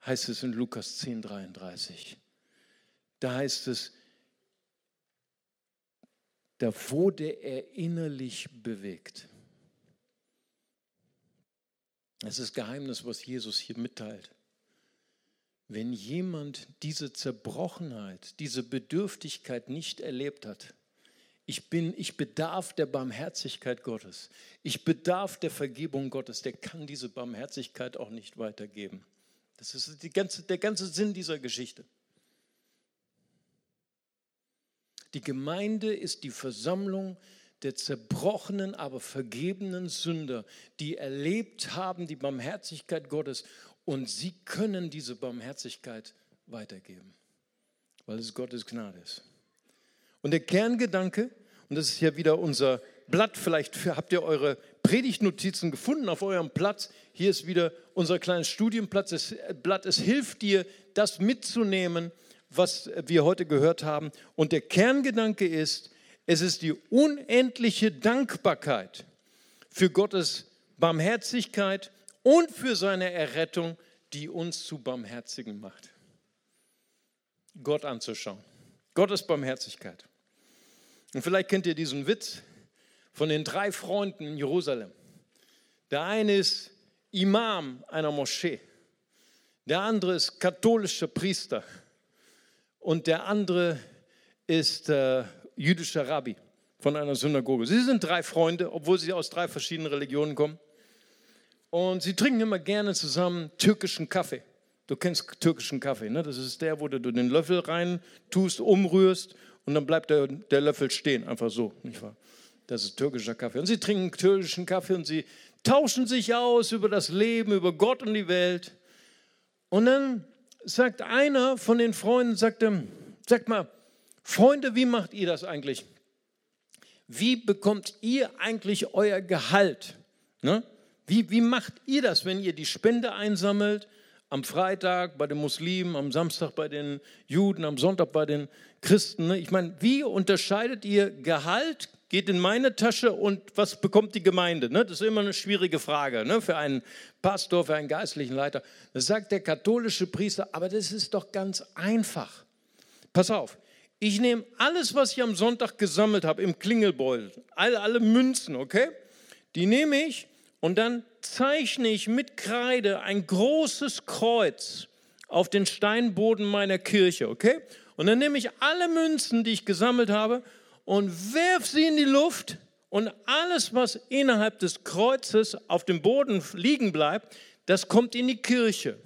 [0.05, 2.20] heißt es in Lukas 10, 33,
[3.21, 3.93] da heißt es,
[6.57, 9.27] da wurde er innerlich bewegt.
[12.19, 14.31] Das ist Geheimnis, was Jesus hier mitteilt.
[15.67, 20.73] Wenn jemand diese Zerbrochenheit, diese Bedürftigkeit nicht erlebt hat,
[21.45, 24.29] ich bin, ich bedarf der Barmherzigkeit Gottes.
[24.63, 26.41] Ich bedarf der Vergebung Gottes.
[26.41, 29.03] Der kann diese Barmherzigkeit auch nicht weitergeben.
[29.57, 31.85] Das ist ganze, der ganze Sinn dieser Geschichte.
[35.13, 37.17] Die Gemeinde ist die Versammlung
[37.63, 40.45] der zerbrochenen, aber vergebenen Sünder,
[40.79, 43.43] die erlebt haben die Barmherzigkeit Gottes
[43.85, 46.13] und sie können diese Barmherzigkeit
[46.47, 47.13] weitergeben,
[48.05, 49.23] weil es Gottes Gnade ist.
[50.21, 51.29] Und der Kerngedanke,
[51.69, 56.49] und das ist ja wieder unser Blatt, vielleicht habt ihr eure Predigtnotizen gefunden auf eurem
[56.49, 56.89] Platz.
[57.11, 59.09] Hier ist wieder unser kleines Studienplatz.
[59.09, 62.11] Das Blatt, es hilft dir, das mitzunehmen,
[62.51, 64.11] was wir heute gehört haben.
[64.35, 65.89] Und der Kerngedanke ist,
[66.25, 69.05] es ist die unendliche Dankbarkeit
[69.69, 71.91] für Gottes Barmherzigkeit
[72.23, 73.77] und für seine Errettung,
[74.13, 75.89] die uns zu Barmherzigen macht.
[77.63, 78.43] Gott anzuschauen.
[78.93, 80.05] Gottes Barmherzigkeit.
[81.13, 82.41] Und vielleicht kennt ihr diesen Witz
[83.13, 84.91] von den drei Freunden in Jerusalem.
[85.89, 86.71] Der eine ist
[87.11, 88.59] Imam einer Moschee.
[89.65, 91.63] Der andere ist katholischer Priester.
[92.81, 93.79] Und der andere
[94.47, 95.23] ist äh,
[95.55, 96.35] jüdischer Rabbi
[96.79, 97.67] von einer Synagoge.
[97.67, 100.59] Sie sind drei Freunde, obwohl sie aus drei verschiedenen Religionen kommen.
[101.69, 104.41] Und sie trinken immer gerne zusammen türkischen Kaffee.
[104.87, 106.23] Du kennst türkischen Kaffee, ne?
[106.23, 110.59] Das ist der, wo du den Löffel rein tust, umrührst und dann bleibt der, der
[110.59, 112.17] Löffel stehen, einfach so, nicht wahr?
[112.65, 113.59] Das ist türkischer Kaffee.
[113.59, 115.23] Und sie trinken türkischen Kaffee und sie
[115.63, 118.75] tauschen sich aus über das Leben, über Gott und die Welt.
[119.69, 120.25] Und dann
[120.63, 122.63] sagt einer von den Freunden, sagt,
[123.27, 123.69] sagt mal,
[124.23, 125.85] Freunde, wie macht ihr das eigentlich?
[127.07, 129.97] Wie bekommt ihr eigentlich euer Gehalt?
[130.41, 130.63] Ne?
[131.07, 133.87] Wie, wie macht ihr das, wenn ihr die Spende einsammelt?
[134.29, 138.47] Am Freitag bei den Muslimen, am Samstag bei den Juden, am Sonntag bei den
[138.79, 139.27] Christen.
[139.27, 139.37] Ne?
[139.37, 144.69] Ich meine, wie unterscheidet ihr Gehalt, geht in meine Tasche und was bekommt die Gemeinde?
[144.69, 144.83] Ne?
[144.83, 146.41] Das ist immer eine schwierige Frage ne?
[146.41, 146.83] für einen
[147.21, 148.61] Pastor, für einen geistlichen Leiter.
[148.93, 152.43] Das sagt der katholische Priester, aber das ist doch ganz einfach.
[153.13, 153.57] Pass auf,
[153.99, 158.89] ich nehme alles, was ich am Sonntag gesammelt habe im Klingelbeutel, alle, alle Münzen, okay?
[159.55, 160.27] Die nehme ich
[160.59, 164.89] und dann zeichne ich mit Kreide ein großes Kreuz
[165.29, 167.61] auf den Steinboden meiner Kirche, okay?
[167.95, 170.43] Und dann nehme ich alle Münzen, die ich gesammelt habe,
[170.85, 172.57] und werfe sie in die Luft
[172.89, 178.41] und alles, was innerhalb des Kreuzes auf dem Boden liegen bleibt, das kommt in die
[178.41, 178.97] Kirche.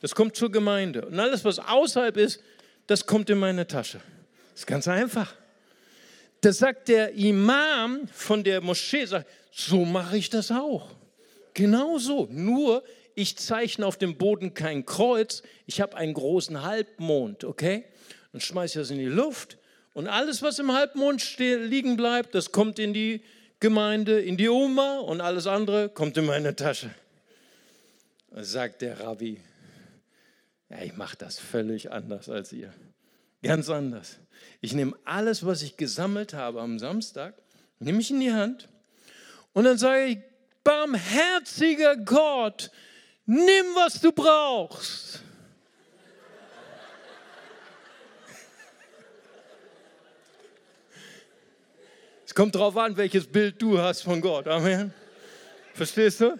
[0.00, 1.04] Das kommt zur Gemeinde.
[1.04, 2.40] Und alles, was außerhalb ist,
[2.86, 4.00] das kommt in meine Tasche.
[4.52, 5.34] Das ist ganz einfach.
[6.40, 10.88] Da sagt der Imam von der Moschee, sagt, so mache ich das auch.
[11.52, 12.28] Genau so.
[12.30, 17.84] Nur ich zeichne auf dem Boden kein Kreuz, ich habe einen großen Halbmond, okay?
[18.32, 19.57] Dann schmeiße ich das in die Luft
[19.98, 23.20] und alles, was im Halbmond liegen bleibt, das kommt in die
[23.58, 26.94] Gemeinde, in die Oma und alles andere kommt in meine Tasche.
[28.30, 29.40] Sagt der Rabbi,
[30.70, 32.72] ja, ich mache das völlig anders als ihr.
[33.42, 34.18] Ganz anders.
[34.60, 37.34] Ich nehme alles, was ich gesammelt habe am Samstag,
[37.80, 38.68] nehme ich in die Hand
[39.52, 40.18] und dann sage ich,
[40.62, 42.70] barmherziger Gott,
[43.26, 45.24] nimm, was du brauchst.
[52.38, 54.46] Kommt darauf an, welches Bild du hast von Gott.
[54.46, 54.94] Amen.
[55.74, 56.38] Verstehst du?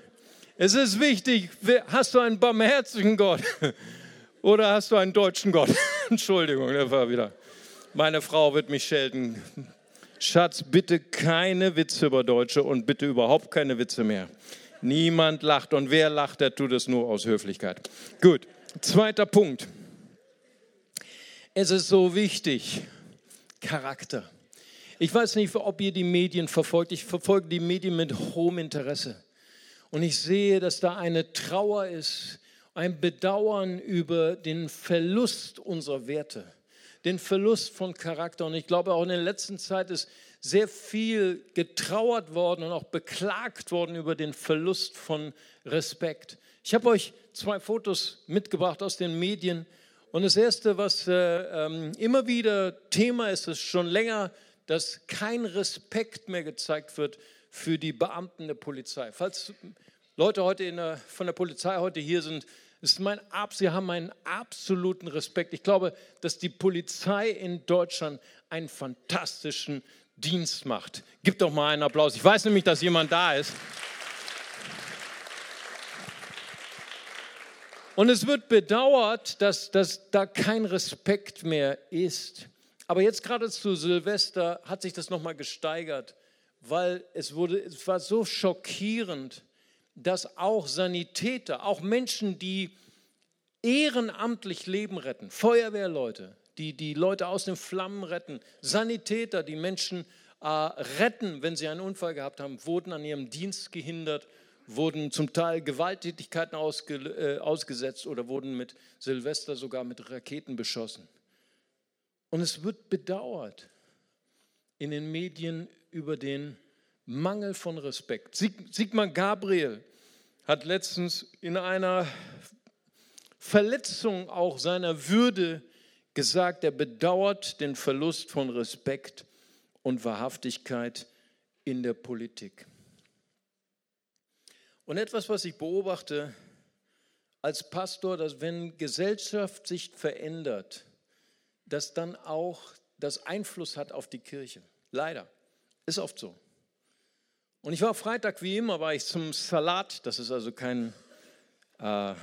[0.56, 1.50] Es ist wichtig,
[1.88, 3.40] hast du einen barmherzigen Gott
[4.42, 5.70] oder hast du einen deutschen Gott?
[6.08, 7.32] Entschuldigung, der war wieder.
[7.94, 9.42] Meine Frau wird mich schelten.
[10.20, 14.28] Schatz, bitte keine Witze über Deutsche und bitte überhaupt keine Witze mehr.
[14.80, 17.90] Niemand lacht und wer lacht, der tut es nur aus Höflichkeit.
[18.22, 18.46] Gut,
[18.82, 19.66] zweiter Punkt.
[21.54, 22.82] Es ist so wichtig,
[23.61, 24.30] Charakter.
[25.00, 26.90] Ich weiß nicht, ob ihr die Medien verfolgt.
[26.90, 29.22] Ich verfolge die Medien mit hohem Interesse.
[29.90, 32.40] Und ich sehe, dass da eine Trauer ist,
[32.74, 36.52] ein Bedauern über den Verlust unserer Werte,
[37.04, 38.46] den Verlust von Charakter.
[38.46, 40.08] Und ich glaube, auch in der letzten Zeit ist
[40.40, 45.32] sehr viel getrauert worden und auch beklagt worden über den Verlust von
[45.64, 46.38] Respekt.
[46.64, 49.64] Ich habe euch zwei Fotos mitgebracht aus den Medien.
[50.11, 54.32] Und das Erste, was äh, ähm, immer wieder Thema ist, ist schon länger,
[54.68, 57.18] dass kein Respekt mehr gezeigt wird
[57.50, 59.11] für die Beamten der Polizei.
[59.12, 59.52] Falls
[60.16, 62.46] Leute heute der, von der Polizei heute hier sind,
[62.81, 63.18] ist mein,
[63.50, 65.54] sie haben meinen absoluten Respekt.
[65.54, 69.83] Ich glaube, dass die Polizei in Deutschland einen fantastischen
[70.16, 71.02] Dienst macht.
[71.24, 72.14] Gib doch mal einen Applaus.
[72.14, 73.52] Ich weiß nämlich, dass jemand da ist.
[77.96, 82.48] Und es wird bedauert, dass, dass da kein Respekt mehr ist.
[82.88, 86.16] Aber jetzt gerade zu Silvester hat sich das nochmal gesteigert,
[86.62, 89.44] weil es, wurde, es war so schockierend,
[89.94, 92.70] dass auch Sanitäter, auch Menschen, die
[93.62, 100.07] ehrenamtlich Leben retten, Feuerwehrleute, die die Leute aus den Flammen retten, Sanitäter, die Menschen
[100.40, 104.27] äh, retten, wenn sie einen Unfall gehabt haben, wurden an ihrem Dienst gehindert,
[104.66, 111.07] wurden zum Teil Gewalttätigkeiten ausge, äh, ausgesetzt oder wurden mit Silvester sogar mit Raketen beschossen.
[112.30, 113.70] Und es wird bedauert
[114.78, 116.56] in den Medien über den
[117.06, 118.36] Mangel von Respekt.
[118.36, 119.82] Sieg, Sigmar Gabriel
[120.44, 122.06] hat letztens in einer
[123.38, 125.62] Verletzung auch seiner Würde
[126.14, 129.24] gesagt, er bedauert den Verlust von Respekt
[129.82, 131.06] und Wahrhaftigkeit
[131.64, 132.66] in der Politik.
[134.84, 136.34] Und etwas, was ich beobachte
[137.40, 140.84] als Pastor, dass wenn Gesellschaft sich verändert,
[141.68, 142.61] dass dann auch
[142.98, 144.62] das Einfluss hat auf die Kirche.
[144.90, 145.28] Leider.
[145.87, 146.35] Ist oft so.
[147.62, 150.92] Und ich war Freitag wie immer, war ich zum Salat, das ist also kein
[151.78, 152.14] äh,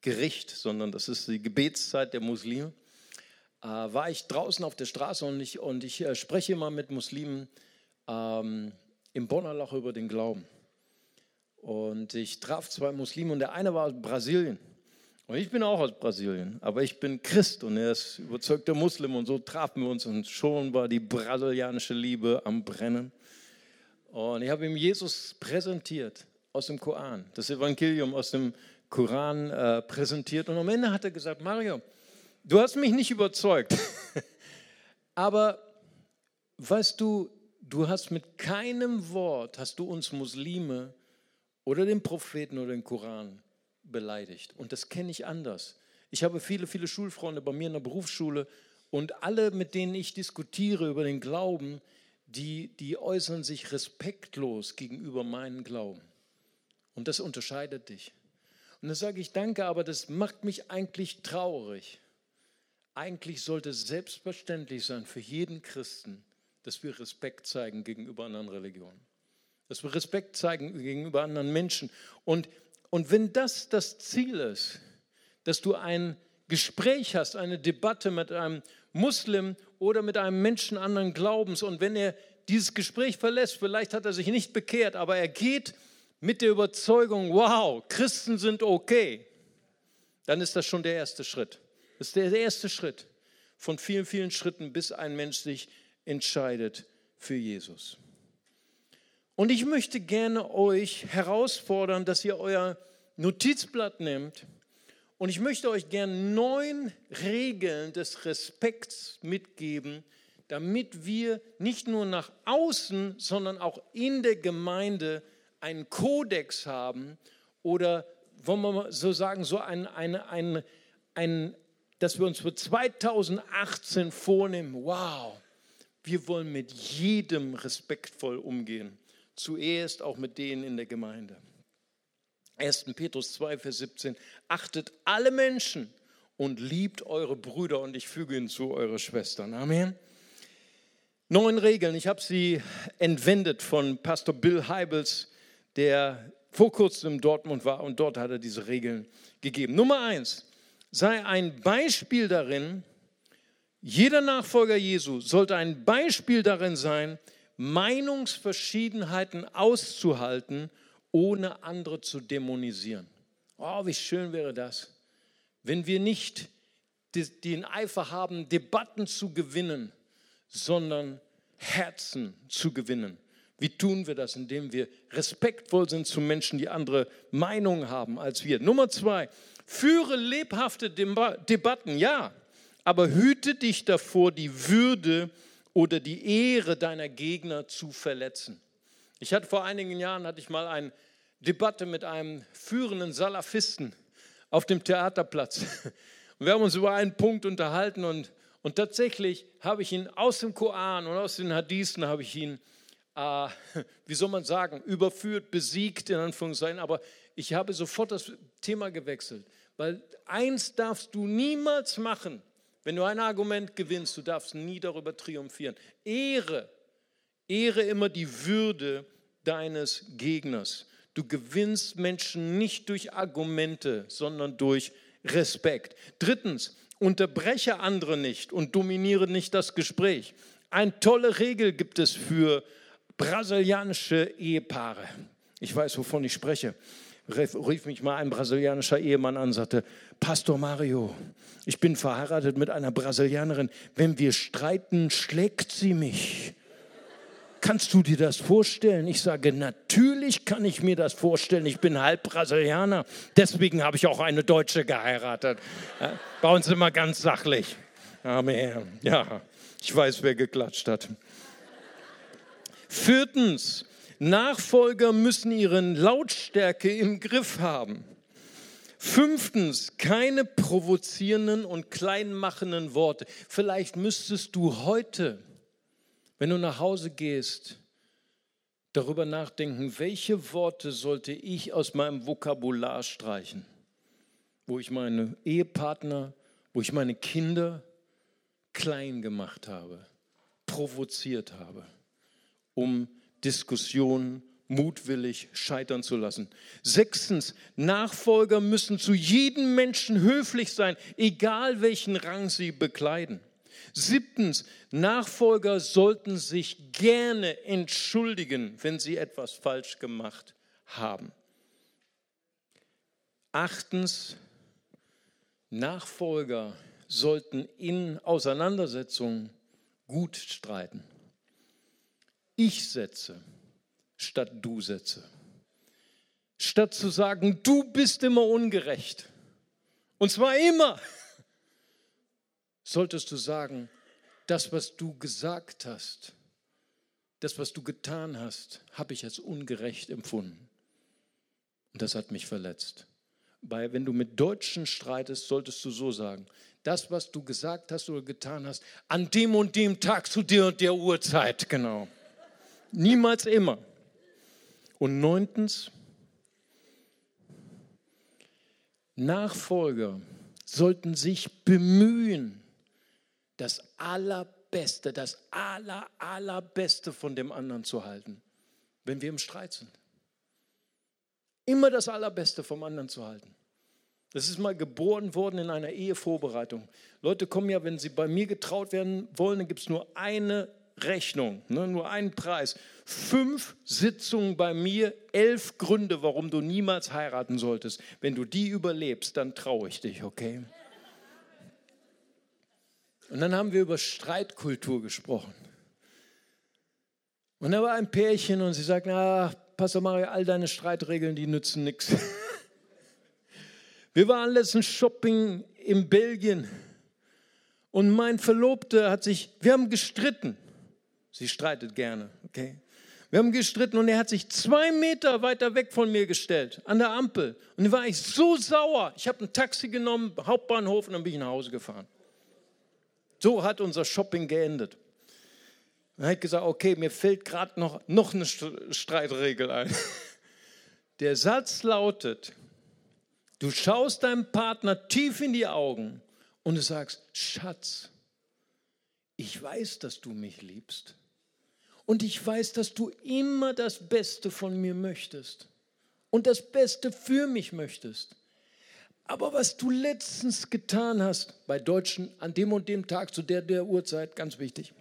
[0.00, 2.72] Gericht, sondern das ist die Gebetszeit der Muslime
[3.64, 6.90] äh, war ich draußen auf der Straße und ich, und ich äh, spreche immer mit
[6.90, 7.48] Muslimen
[8.06, 8.72] ähm,
[9.14, 10.44] im Bonner Loch über den Glauben.
[11.56, 14.58] Und ich traf zwei Muslime und der eine war aus Brasilien.
[15.26, 19.16] Und ich bin auch aus Brasilien, aber ich bin Christ und er ist überzeugter Muslim
[19.16, 23.10] und so trafen wir uns und schon war die brasilianische Liebe am Brennen.
[24.08, 28.52] Und ich habe ihm Jesus präsentiert aus dem Koran, das Evangelium aus dem
[28.90, 30.48] Koran äh, präsentiert.
[30.48, 31.80] Und am Ende hat er gesagt, Mario,
[32.46, 33.74] Du hast mich nicht überzeugt.
[35.14, 35.58] Aber
[36.58, 37.30] weißt du,
[37.62, 40.92] du hast mit keinem Wort, hast du uns Muslime
[41.64, 43.42] oder den Propheten oder den Koran
[43.84, 44.54] beleidigt.
[44.56, 45.78] Und das kenne ich anders.
[46.10, 48.46] Ich habe viele, viele Schulfreunde bei mir in der Berufsschule
[48.90, 51.80] und alle, mit denen ich diskutiere über den Glauben,
[52.26, 56.00] die, die äußern sich respektlos gegenüber meinem Glauben.
[56.94, 58.12] Und das unterscheidet dich.
[58.80, 62.00] Und dann sage ich danke, aber das macht mich eigentlich traurig.
[62.94, 66.22] Eigentlich sollte es selbstverständlich sein für jeden Christen,
[66.62, 69.00] dass wir Respekt zeigen gegenüber anderen Religionen.
[69.68, 71.90] Dass wir Respekt zeigen gegenüber anderen Menschen.
[72.24, 72.48] Und,
[72.94, 74.78] und wenn das das Ziel ist,
[75.42, 81.12] dass du ein Gespräch hast, eine Debatte mit einem Muslim oder mit einem Menschen anderen
[81.12, 82.14] Glaubens und wenn er
[82.48, 85.74] dieses Gespräch verlässt, vielleicht hat er sich nicht bekehrt, aber er geht
[86.20, 89.26] mit der Überzeugung, wow, Christen sind okay,
[90.26, 91.58] dann ist das schon der erste Schritt.
[91.98, 93.08] Das ist der erste Schritt
[93.56, 95.68] von vielen, vielen Schritten, bis ein Mensch sich
[96.04, 96.84] entscheidet
[97.16, 97.98] für Jesus.
[99.36, 102.76] Und ich möchte gerne euch herausfordern, dass ihr euer
[103.16, 104.46] Notizblatt nehmt.
[105.18, 106.92] Und ich möchte euch gerne neun
[107.22, 110.04] Regeln des Respekts mitgeben,
[110.46, 115.22] damit wir nicht nur nach außen, sondern auch in der Gemeinde
[115.60, 117.18] einen Kodex haben
[117.62, 118.06] oder,
[118.44, 120.62] wollen wir mal so sagen, so ein, ein, ein,
[121.14, 121.56] ein,
[121.98, 125.40] dass wir uns für 2018 vornehmen, wow,
[126.04, 128.98] wir wollen mit jedem respektvoll umgehen,
[129.36, 131.36] zuerst auch mit denen in der Gemeinde.
[132.56, 132.84] 1.
[132.94, 134.16] Petrus 2, Vers 17,
[134.48, 135.92] achtet alle Menschen
[136.36, 139.54] und liebt eure Brüder und ich füge hinzu eure Schwestern.
[139.54, 139.96] Amen.
[141.28, 142.62] Neun Regeln, ich habe sie
[142.98, 145.32] entwendet von Pastor Bill Heibels,
[145.76, 149.08] der vor kurzem in Dortmund war und dort hat er diese Regeln
[149.40, 149.74] gegeben.
[149.74, 150.46] Nummer eins,
[150.92, 152.84] sei ein Beispiel darin,
[153.80, 157.18] jeder Nachfolger Jesu sollte ein Beispiel darin sein,
[157.56, 160.70] Meinungsverschiedenheiten auszuhalten
[161.12, 163.06] ohne andere zu dämonisieren.
[163.56, 164.92] Oh, wie schön wäre das,
[165.62, 166.48] wenn wir nicht
[167.14, 169.92] den Eifer haben, Debatten zu gewinnen,
[170.48, 171.20] sondern
[171.56, 173.16] Herzen zu gewinnen.
[173.58, 174.34] Wie tun wir das?
[174.34, 178.58] Indem wir respektvoll sind zu Menschen, die andere Meinungen haben als wir.
[178.58, 179.28] Nummer zwei,
[179.64, 182.34] führe lebhafte Debatten, ja,
[182.82, 185.30] aber hüte dich davor, die Würde
[185.74, 188.60] oder die Ehre deiner Gegner zu verletzen.
[189.18, 190.92] Ich hatte vor einigen Jahren hatte ich mal eine
[191.40, 193.94] Debatte mit einem führenden Salafisten
[194.50, 195.60] auf dem Theaterplatz.
[196.38, 200.40] Und wir haben uns über einen Punkt unterhalten und, und tatsächlich habe ich ihn aus
[200.40, 202.58] dem Koran und aus den Hadithen habe ich ihn,
[203.14, 203.48] äh,
[204.06, 206.80] wie soll man sagen, überführt, besiegt in Anführungszeichen.
[206.80, 207.00] Aber
[207.36, 209.46] ich habe sofort das Thema gewechselt,
[209.76, 212.42] weil eins darfst du niemals machen,
[212.84, 215.74] wenn du ein Argument gewinnst, du darfst nie darüber triumphieren.
[216.04, 216.68] Ehre,
[217.48, 219.06] ehre immer die Würde
[219.42, 220.86] deines Gegners.
[221.14, 224.92] Du gewinnst Menschen nicht durch Argumente, sondern durch
[225.24, 225.96] Respekt.
[226.18, 230.34] Drittens, unterbreche andere nicht und dominiere nicht das Gespräch.
[230.70, 232.64] Eine tolle Regel gibt es für
[233.16, 235.08] brasilianische Ehepaare.
[235.60, 236.74] Ich weiß, wovon ich spreche.
[237.26, 239.82] Rief mich mal ein brasilianischer Ehemann an, sagte,
[240.20, 241.14] Pastor Mario,
[241.64, 243.70] ich bin verheiratet mit einer Brasilianerin.
[243.94, 246.52] Wenn wir streiten, schlägt sie mich.
[247.62, 249.08] Kannst du dir das vorstellen?
[249.08, 251.64] Ich sage, natürlich kann ich mir das vorstellen.
[251.64, 253.06] Ich bin halb Brasilianer.
[253.38, 255.58] Deswegen habe ich auch eine Deutsche geheiratet.
[256.42, 257.76] Bei uns immer ganz sachlich.
[258.22, 258.98] Amen.
[259.00, 259.40] Ja,
[259.80, 261.08] ich weiß, wer geklatscht hat.
[262.86, 263.86] Viertens,
[264.18, 268.04] Nachfolger müssen ihre Lautstärke im Griff haben.
[268.98, 273.26] Fünftens, keine provozierenden und kleinmachenden Worte.
[273.48, 275.38] Vielleicht müsstest du heute
[276.38, 277.80] wenn du nach Hause gehst,
[278.92, 283.64] darüber nachdenken, welche Worte sollte ich aus meinem Vokabular streichen,
[284.66, 286.32] wo ich meine Ehepartner,
[286.72, 287.82] wo ich meine Kinder
[288.72, 290.06] klein gemacht habe,
[290.66, 291.86] provoziert habe,
[292.74, 293.08] um
[293.44, 296.48] Diskussionen mutwillig scheitern zu lassen.
[296.82, 303.40] Sechstens, Nachfolger müssen zu jedem Menschen höflich sein, egal welchen Rang sie bekleiden.
[303.92, 310.54] Siebtens, Nachfolger sollten sich gerne entschuldigen, wenn sie etwas falsch gemacht
[310.86, 311.30] haben.
[313.52, 314.36] Achtens,
[315.70, 316.72] Nachfolger
[317.06, 319.50] sollten in Auseinandersetzungen
[320.06, 321.04] gut streiten.
[322.56, 323.42] Ich setze
[324.16, 325.22] statt du setze.
[326.58, 329.28] Statt zu sagen, du bist immer ungerecht.
[330.18, 331.00] Und zwar immer
[332.84, 333.88] solltest du sagen,
[334.46, 336.32] das, was du gesagt hast,
[337.40, 340.68] das, was du getan hast, habe ich als ungerecht empfunden.
[341.92, 343.06] Und das hat mich verletzt.
[343.62, 346.46] Weil wenn du mit Deutschen streitest, solltest du so sagen,
[346.82, 350.66] das, was du gesagt hast oder getan hast, an dem und dem Tag zu der
[350.66, 352.08] und der Uhrzeit, genau.
[352.96, 353.78] Niemals immer.
[354.98, 355.90] Und neuntens,
[359.16, 360.20] Nachfolger
[360.64, 362.62] sollten sich bemühen,
[363.56, 368.40] das Allerbeste, das Aller, Allerbeste von dem anderen zu halten,
[369.04, 369.90] wenn wir im Streit sind.
[371.66, 373.54] Immer das Allerbeste vom anderen zu halten.
[374.32, 376.88] Das ist mal geboren worden in einer Ehevorbereitung.
[377.22, 380.68] Leute kommen ja, wenn sie bei mir getraut werden wollen, dann gibt es nur eine
[381.00, 382.76] Rechnung, ne, nur einen Preis.
[383.04, 388.00] Fünf Sitzungen bei mir, elf Gründe, warum du niemals heiraten solltest.
[388.20, 390.62] Wenn du die überlebst, dann traue ich dich, okay?
[393.30, 395.52] Und dann haben wir über Streitkultur gesprochen.
[397.58, 401.46] Und da war ein Pärchen und sie sagt, na, Pastor Mario, all deine Streitregeln, die
[401.46, 402.12] nützen nichts.
[404.12, 406.68] Wir waren letztens Shopping in Belgien
[407.90, 410.56] und mein Verlobter hat sich, wir haben gestritten.
[411.34, 412.76] Sie streitet gerne, okay?
[413.28, 417.00] Wir haben gestritten und er hat sich zwei Meter weiter weg von mir gestellt, an
[417.00, 417.56] der Ampel.
[417.76, 419.12] Und da war ich so sauer.
[419.16, 422.06] Ich habe ein Taxi genommen, Hauptbahnhof und dann bin ich nach Hause gefahren.
[423.40, 424.96] So hat unser Shopping geendet.
[426.16, 429.92] Dann habe ich gesagt, okay, mir fällt gerade noch, noch eine Streitregel ein.
[431.18, 432.52] Der Satz lautet,
[433.58, 436.22] du schaust deinem Partner tief in die Augen
[436.62, 438.10] und du sagst, Schatz,
[439.34, 441.16] ich weiß, dass du mich liebst.
[442.06, 445.68] Und ich weiß, dass du immer das Beste von mir möchtest
[446.30, 448.36] und das Beste für mich möchtest.
[449.26, 453.62] Aber was du letztens getan hast, bei Deutschen an dem und dem Tag zu der
[453.62, 454.92] der Uhrzeit, ganz wichtig,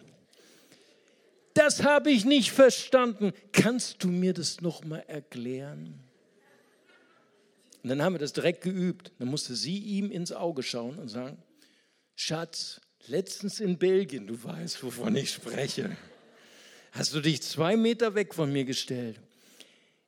[1.54, 3.34] das habe ich nicht verstanden.
[3.51, 5.99] Kannst du mir das noch mal erklären?
[7.84, 9.12] Und dann haben wir das direkt geübt.
[9.20, 11.38] Dann musste sie ihm ins Auge schauen und sagen,
[12.16, 15.95] Schatz, letztens in Belgien, du weißt, wovon ich spreche,
[16.94, 19.20] hast du dich zwei Meter weg von mir gestellt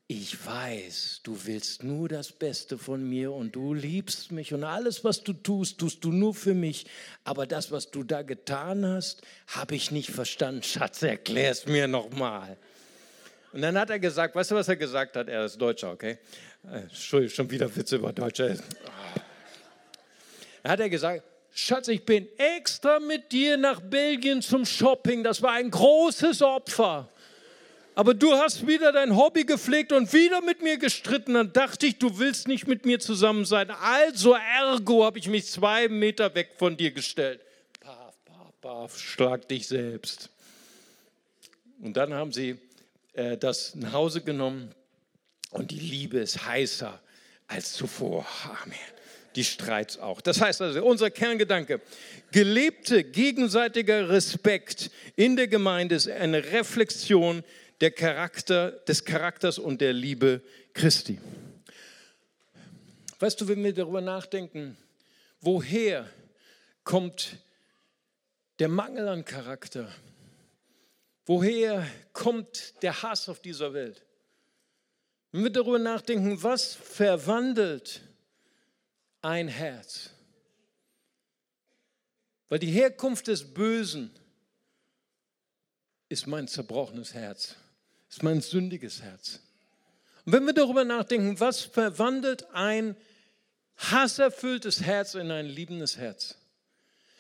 [0.08, 5.04] ich weiß, du willst nur das Beste von mir und du liebst mich und alles,
[5.04, 6.86] was du tust, tust du nur für mich.
[7.24, 10.62] Aber das, was du da getan hast, habe ich nicht verstanden.
[10.64, 12.56] Schatz, erklär es mir nochmal.
[13.52, 15.28] Und dann hat er gesagt, weißt du, was er gesagt hat?
[15.28, 16.20] Er ist Deutscher, okay?
[16.72, 18.60] Äh, Entschuldigung, schon wieder Witze über Deutsche.
[20.62, 21.24] Da hat er gesagt,
[21.58, 25.24] Schatz, ich bin extra mit dir nach Belgien zum Shopping.
[25.24, 27.10] Das war ein großes Opfer
[27.96, 31.34] aber du hast wieder dein Hobby gepflegt und wieder mit mir gestritten.
[31.34, 33.72] Dann dachte ich, du willst nicht mit mir zusammen sein.
[33.72, 37.40] Also ergo habe ich mich zwei Meter weg von dir gestellt.
[37.80, 40.30] Paf, paf, paf, schlag dich selbst.
[41.82, 42.58] Und dann haben sie
[43.14, 44.76] äh, das nach Hause genommen
[45.52, 47.00] und die Liebe ist heißer
[47.48, 48.26] als zuvor.
[48.62, 48.76] Amen.
[49.36, 50.22] Die Streits auch.
[50.22, 51.82] Das heißt also, unser Kerngedanke,
[52.32, 57.44] gelebte gegenseitiger Respekt in der Gemeinde ist eine Reflexion
[57.82, 60.42] der Charakter, des Charakters und der Liebe
[60.74, 61.20] Christi.
[63.20, 64.78] Weißt du, wenn wir darüber nachdenken,
[65.42, 66.10] woher
[66.84, 67.38] kommt
[68.60, 69.92] der Mangel an Charakter?
[71.26, 74.06] Woher kommt der Hass auf dieser Welt?
[75.32, 78.02] Wenn wir darüber nachdenken, was verwandelt
[79.26, 80.12] ein Herz?
[82.48, 84.12] Weil die Herkunft des Bösen
[86.10, 87.56] ist mein zerbrochenes Herz
[88.16, 89.42] ist mein sündiges Herz.
[90.26, 92.96] Und wenn wir darüber nachdenken, was verwandelt ein
[93.76, 96.38] hasserfülltes Herz in ein liebendes Herz?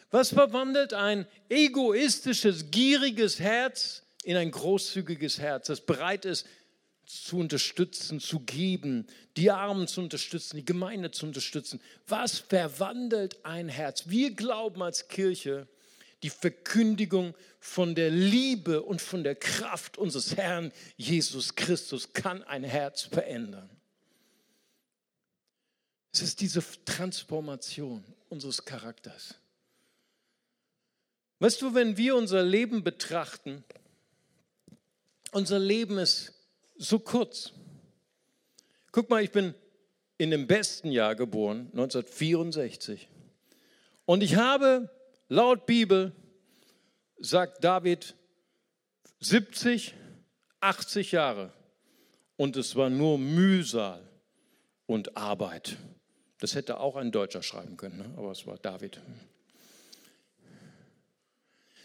[0.09, 6.47] Was verwandelt ein egoistisches, gieriges Herz in ein großzügiges Herz, das bereit ist,
[7.05, 11.79] zu unterstützen, zu geben, die Armen zu unterstützen, die Gemeinde zu unterstützen.
[12.07, 14.05] Was verwandelt ein Herz?
[14.07, 15.67] Wir glauben als Kirche,
[16.23, 22.63] die Verkündigung von der Liebe und von der Kraft unseres Herrn Jesus Christus kann ein
[22.63, 23.69] Herz verändern.
[26.11, 29.35] Es ist diese Transformation unseres Charakters.
[31.39, 33.63] Weißt du, wenn wir unser Leben betrachten,
[35.31, 36.34] unser Leben ist
[36.77, 37.53] so kurz.
[38.91, 39.53] Guck mal, ich bin
[40.17, 43.09] in dem besten Jahr geboren, 1964.
[44.05, 44.89] Und ich habe
[45.27, 46.11] Laut Bibel
[47.17, 48.15] sagt David
[49.19, 49.95] 70,
[50.59, 51.51] 80 Jahre
[52.37, 54.07] und es war nur Mühsal
[54.85, 55.77] und Arbeit.
[56.39, 58.13] Das hätte auch ein Deutscher schreiben können, ne?
[58.17, 59.01] aber es war David.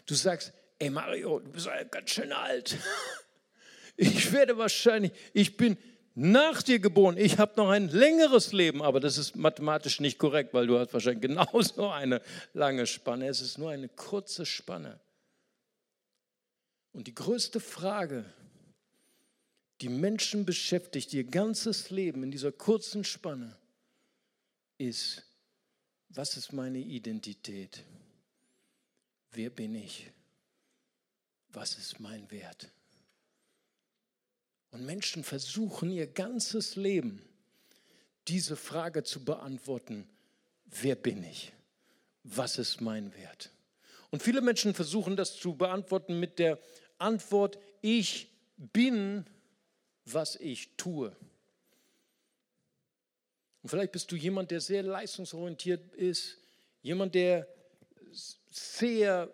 [0.05, 2.77] Du sagst, ey Mario, du bist ja ganz schön alt.
[4.01, 5.77] Ich werde wahrscheinlich, ich bin
[6.15, 7.17] nach dir geboren.
[7.17, 10.91] Ich habe noch ein längeres Leben, aber das ist mathematisch nicht korrekt, weil du hast
[10.91, 12.19] wahrscheinlich genauso eine
[12.53, 13.27] lange Spanne.
[13.27, 14.99] Es ist nur eine kurze Spanne.
[16.93, 18.25] Und die größte Frage,
[19.81, 23.55] die Menschen beschäftigt ihr ganzes Leben in dieser kurzen Spanne,
[24.79, 25.23] ist,
[26.09, 27.83] was ist meine Identität?
[29.31, 30.09] Wer bin ich?
[31.49, 32.71] Was ist mein Wert?
[34.71, 37.21] Und Menschen versuchen ihr ganzes Leben
[38.27, 40.07] diese Frage zu beantworten,
[40.65, 41.51] wer bin ich?
[42.23, 43.51] Was ist mein Wert?
[44.11, 46.59] Und viele Menschen versuchen das zu beantworten mit der
[46.97, 49.25] Antwort, ich bin,
[50.05, 51.15] was ich tue.
[53.63, 56.37] Und vielleicht bist du jemand, der sehr leistungsorientiert ist,
[56.81, 57.47] jemand, der
[58.49, 59.33] sehr,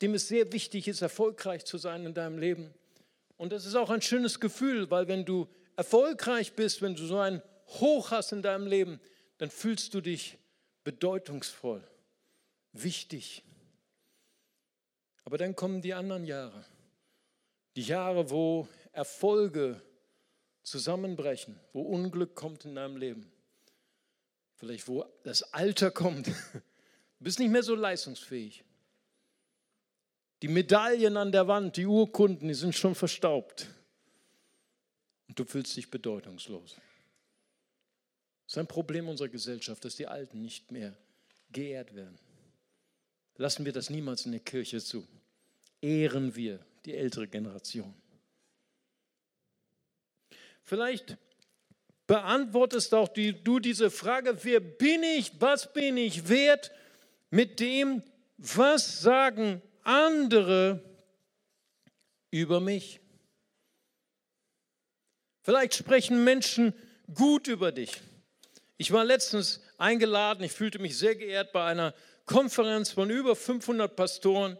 [0.00, 2.74] dem es sehr wichtig ist, erfolgreich zu sein in deinem Leben.
[3.36, 7.18] Und das ist auch ein schönes Gefühl, weil wenn du erfolgreich bist, wenn du so
[7.18, 7.42] ein
[7.80, 9.00] Hoch hast in deinem Leben,
[9.38, 10.38] dann fühlst du dich
[10.84, 11.82] bedeutungsvoll,
[12.72, 13.42] wichtig.
[15.24, 16.64] Aber dann kommen die anderen Jahre,
[17.74, 19.82] die Jahre, wo Erfolge
[20.62, 23.30] zusammenbrechen, wo Unglück kommt in deinem Leben,
[24.54, 26.30] vielleicht wo das Alter kommt.
[27.18, 28.62] Du bist nicht mehr so leistungsfähig.
[30.42, 33.68] Die Medaillen an der Wand, die Urkunden, die sind schon verstaubt.
[35.28, 36.76] Und du fühlst dich bedeutungslos.
[38.44, 40.96] Das ist ein Problem unserer Gesellschaft, dass die Alten nicht mehr
[41.50, 42.18] geehrt werden.
[43.36, 45.06] Lassen wir das niemals in der Kirche zu.
[45.80, 47.94] Ehren wir die ältere Generation.
[50.62, 51.16] Vielleicht
[52.06, 56.70] beantwortest auch die, du diese Frage, wer bin ich, was bin ich wert,
[57.30, 58.02] mit dem,
[58.38, 60.82] was sagen andere
[62.30, 63.00] über mich.
[65.42, 66.74] Vielleicht sprechen Menschen
[67.14, 68.00] gut über dich.
[68.78, 73.94] Ich war letztens eingeladen, ich fühlte mich sehr geehrt bei einer Konferenz von über 500
[73.94, 74.58] Pastoren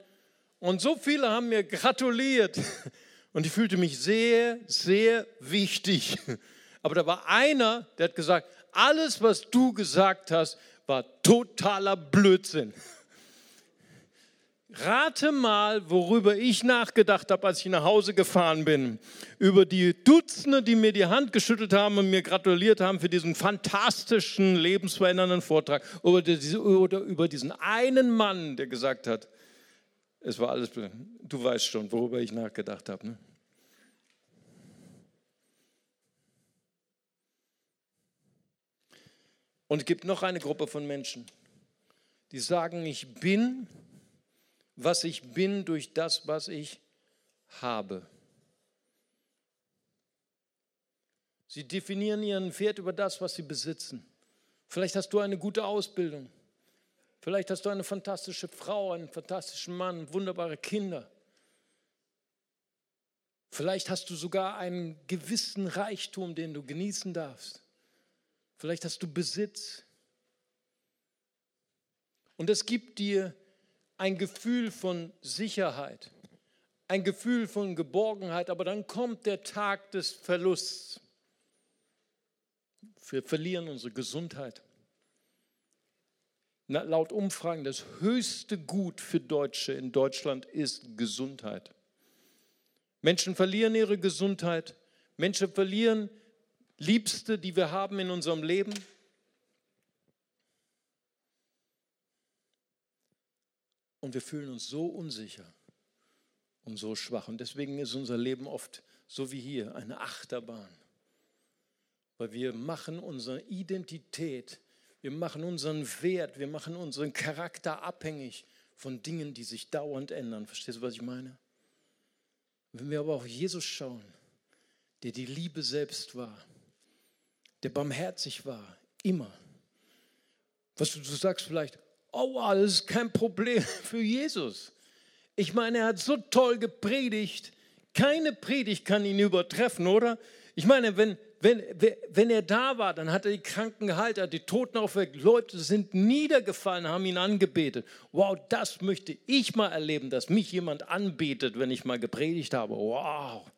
[0.60, 2.60] und so viele haben mir gratuliert
[3.32, 6.18] und ich fühlte mich sehr, sehr wichtig.
[6.82, 10.56] Aber da war einer, der hat gesagt, alles, was du gesagt hast,
[10.86, 12.72] war totaler Blödsinn.
[14.78, 18.98] Rate mal, worüber ich nachgedacht habe, als ich nach Hause gefahren bin.
[19.38, 23.34] Über die Dutzende, die mir die Hand geschüttelt haben und mir gratuliert haben für diesen
[23.34, 25.82] fantastischen, lebensverändernden Vortrag.
[26.02, 29.28] Oder, über diesen einen Mann, der gesagt hat,
[30.20, 33.06] es war alles, du weißt schon, worüber ich nachgedacht habe.
[33.06, 33.18] Ne?
[39.68, 41.26] Und es gibt noch eine Gruppe von Menschen,
[42.32, 43.66] die sagen, ich bin
[44.76, 46.80] was ich bin durch das, was ich
[47.60, 48.06] habe.
[51.48, 54.06] Sie definieren ihren Wert über das, was sie besitzen.
[54.68, 56.30] Vielleicht hast du eine gute Ausbildung.
[57.20, 61.10] Vielleicht hast du eine fantastische Frau, einen fantastischen Mann, wunderbare Kinder.
[63.50, 67.62] Vielleicht hast du sogar einen gewissen Reichtum, den du genießen darfst.
[68.58, 69.84] Vielleicht hast du Besitz.
[72.36, 73.34] Und es gibt dir
[73.98, 76.10] ein Gefühl von Sicherheit,
[76.88, 81.00] ein Gefühl von Geborgenheit, aber dann kommt der Tag des Verlusts.
[83.08, 84.62] Wir verlieren unsere Gesundheit.
[86.68, 91.72] Laut Umfragen das höchste Gut für Deutsche in Deutschland ist Gesundheit.
[93.02, 94.74] Menschen verlieren ihre Gesundheit.
[95.16, 96.10] Menschen verlieren
[96.78, 98.74] Liebste, die wir haben in unserem Leben.
[104.06, 105.52] Und wir fühlen uns so unsicher
[106.62, 107.26] und so schwach.
[107.26, 110.68] Und deswegen ist unser Leben oft so wie hier, eine Achterbahn.
[112.16, 114.60] Weil wir machen unsere Identität,
[115.00, 118.44] wir machen unseren Wert, wir machen unseren Charakter abhängig
[118.76, 120.46] von Dingen, die sich dauernd ändern.
[120.46, 121.36] Verstehst du, was ich meine?
[122.74, 124.04] Wenn wir aber auf Jesus schauen,
[125.02, 126.46] der die Liebe selbst war,
[127.64, 129.36] der barmherzig war, immer.
[130.76, 131.80] Was du, du sagst vielleicht,
[132.16, 134.72] oh das ist kein Problem für Jesus.
[135.36, 137.52] Ich meine, er hat so toll gepredigt.
[137.94, 140.18] Keine Predigt kann ihn übertreffen, oder?
[140.54, 141.62] Ich meine, wenn, wenn,
[142.08, 145.16] wenn er da war, dann hat er die Kranken geheilt, hat die Toten aufweckt.
[145.16, 147.86] Leute sind niedergefallen, haben ihn angebetet.
[148.12, 152.74] Wow, das möchte ich mal erleben, dass mich jemand anbetet, wenn ich mal gepredigt habe.
[152.74, 153.50] Wow.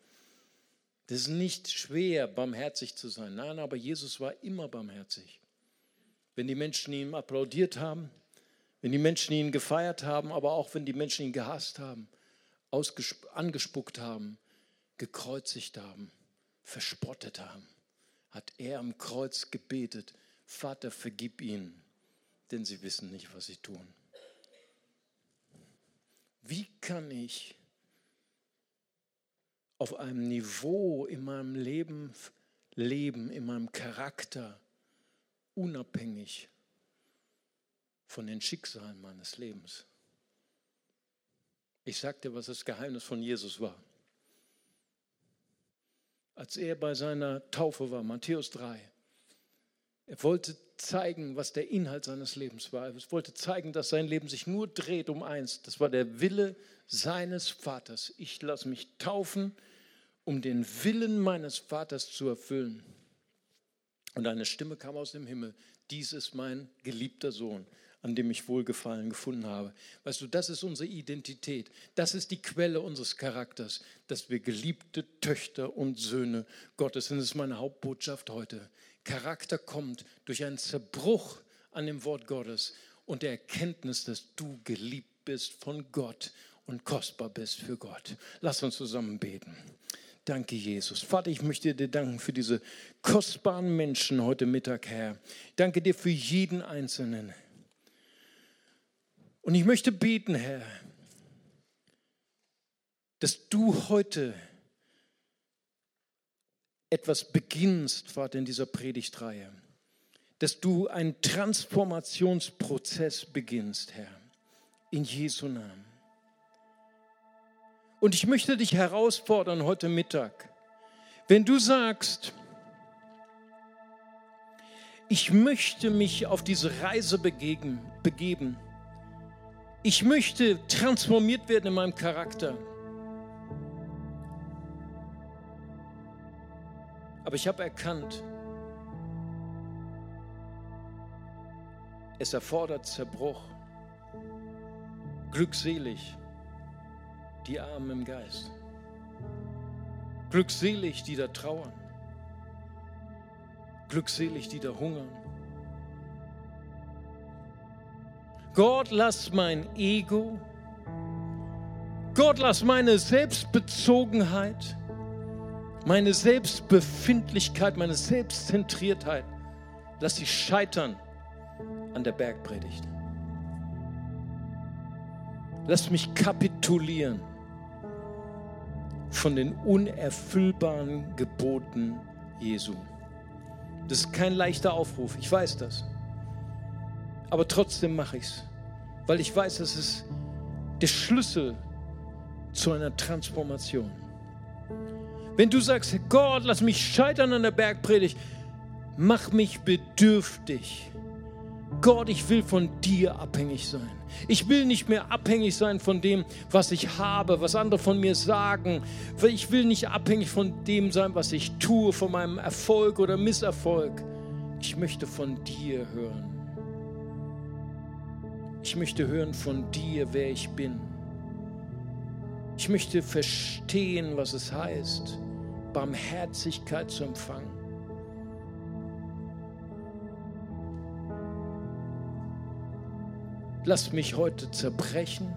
[1.07, 3.37] Das ist nicht schwer, barmherzig zu sein.
[3.37, 5.41] Nein, aber Jesus war immer barmherzig.
[6.35, 8.11] Wenn die Menschen ihm applaudiert haben,
[8.81, 12.09] wenn die Menschen ihn gefeiert haben, aber auch wenn die Menschen ihn gehasst haben,
[13.35, 14.39] angespuckt haben,
[14.99, 16.11] gekreuzigt haben,
[16.63, 17.67] verspottet haben,
[18.31, 20.15] hat er am Kreuz gebetet,
[20.45, 21.83] Vater, vergib ihnen,
[22.51, 23.87] denn sie wissen nicht, was sie tun.
[26.43, 27.55] Wie kann ich
[29.79, 32.13] auf einem Niveau in meinem Leben
[32.75, 34.59] leben, in meinem Charakter,
[35.55, 36.49] unabhängig
[38.09, 39.85] von den Schicksalen meines Lebens.
[41.85, 43.81] Ich sagte, was das Geheimnis von Jesus war.
[46.35, 48.81] Als er bei seiner Taufe war, Matthäus 3,
[50.07, 52.87] er wollte zeigen, was der Inhalt seines Lebens war.
[52.87, 55.63] Er wollte zeigen, dass sein Leben sich nur dreht um eins.
[55.63, 56.57] Das war der Wille
[56.87, 58.15] seines Vaters.
[58.17, 59.55] Ich lasse mich taufen,
[60.25, 62.83] um den Willen meines Vaters zu erfüllen.
[64.15, 65.55] Und eine Stimme kam aus dem Himmel.
[65.91, 67.67] Dies ist mein geliebter Sohn,
[68.03, 69.73] an dem ich Wohlgefallen gefunden habe.
[70.05, 71.71] Weißt du, das ist unsere Identität.
[71.95, 76.47] Das ist die Quelle unseres Charakters, dass wir geliebte Töchter und Söhne
[76.77, 77.19] Gottes sind.
[77.19, 78.69] Das ist meine Hauptbotschaft heute.
[79.05, 81.39] Charakter kommt durch einen Zerbruch
[81.73, 82.75] an dem Wort Gottes
[83.07, 86.33] und der Erkenntnis, dass du geliebt bist von Gott
[86.67, 88.17] und kostbar bist für Gott.
[88.41, 89.57] Lass uns zusammen beten.
[90.25, 91.01] Danke, Jesus.
[91.01, 92.61] Vater, ich möchte dir danken für diese
[93.01, 95.19] kostbaren Menschen heute Mittag, Herr.
[95.57, 97.33] Danke dir für jeden Einzelnen.
[99.43, 100.63] Und ich möchte beten, Herr,
[103.21, 104.35] dass du heute
[106.91, 109.51] etwas beginnst, Vater, in dieser Predigtreihe.
[110.39, 114.21] Dass du einen Transformationsprozess beginnst, Herr,
[114.91, 115.85] in Jesu Namen.
[118.01, 120.49] Und ich möchte dich herausfordern heute Mittag,
[121.27, 122.33] wenn du sagst,
[125.09, 128.57] ich möchte mich auf diese Reise begeben, begeben
[129.83, 132.57] ich möchte transformiert werden in meinem Charakter.
[137.25, 138.25] Aber ich habe erkannt,
[142.19, 143.43] es erfordert Zerbruch.
[145.31, 146.17] Glückselig
[147.47, 148.51] die Armen im Geist.
[150.31, 151.73] Glückselig die da trauern.
[153.89, 155.09] Glückselig die da hungern.
[158.59, 160.37] Gott, lass mein Ego,
[162.13, 164.77] Gott, lass meine Selbstbezogenheit,
[165.87, 169.23] meine Selbstbefindlichkeit, meine Selbstzentriertheit,
[170.01, 170.97] lass sie scheitern
[171.95, 172.83] an der Bergpredigt.
[175.69, 177.21] Lass mich kapitulieren
[179.11, 182.01] von den unerfüllbaren Geboten
[182.41, 182.75] Jesu.
[183.87, 185.85] Das ist kein leichter Aufruf, ich weiß das.
[187.31, 188.48] Aber trotzdem mache ich es,
[189.09, 190.05] weil ich weiß, das ist
[190.81, 191.57] der Schlüssel
[192.53, 193.91] zu einer Transformation.
[195.37, 198.17] Wenn du sagst, Gott, lass mich scheitern an der Bergpredigt,
[198.97, 200.91] mach mich bedürftig.
[201.81, 203.89] Gott, ich will von dir abhängig sein.
[204.27, 208.15] Ich will nicht mehr abhängig sein von dem, was ich habe, was andere von mir
[208.15, 208.83] sagen.
[209.23, 214.03] Ich will nicht abhängig von dem sein, was ich tue, von meinem Erfolg oder Misserfolg.
[214.61, 216.38] Ich möchte von dir hören.
[218.63, 220.81] Ich möchte hören von dir, wer ich bin.
[222.57, 225.19] Ich möchte verstehen, was es heißt,
[225.73, 227.49] Barmherzigkeit zu empfangen.
[233.65, 235.33] Lass mich heute zerbrechen,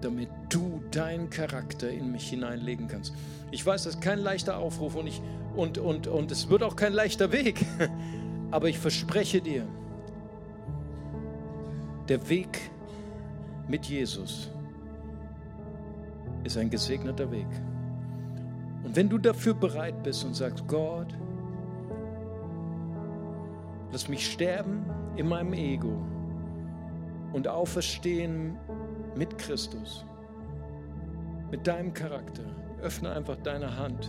[0.00, 3.14] damit du deinen Charakter in mich hineinlegen kannst.
[3.50, 5.20] Ich weiß, das ist kein leichter Aufruf und, ich,
[5.54, 7.66] und, und, und es wird auch kein leichter Weg,
[8.50, 9.66] aber ich verspreche dir,
[12.08, 12.70] der Weg
[13.68, 14.50] mit Jesus
[16.44, 17.48] ist ein gesegneter Weg.
[18.84, 21.14] Und wenn du dafür bereit bist und sagst, Gott,
[23.92, 24.84] lass mich sterben
[25.16, 26.02] in meinem Ego
[27.32, 28.56] und auferstehen
[29.14, 30.06] mit Christus,
[31.50, 32.44] mit deinem Charakter,
[32.80, 34.08] öffne einfach deine Hand,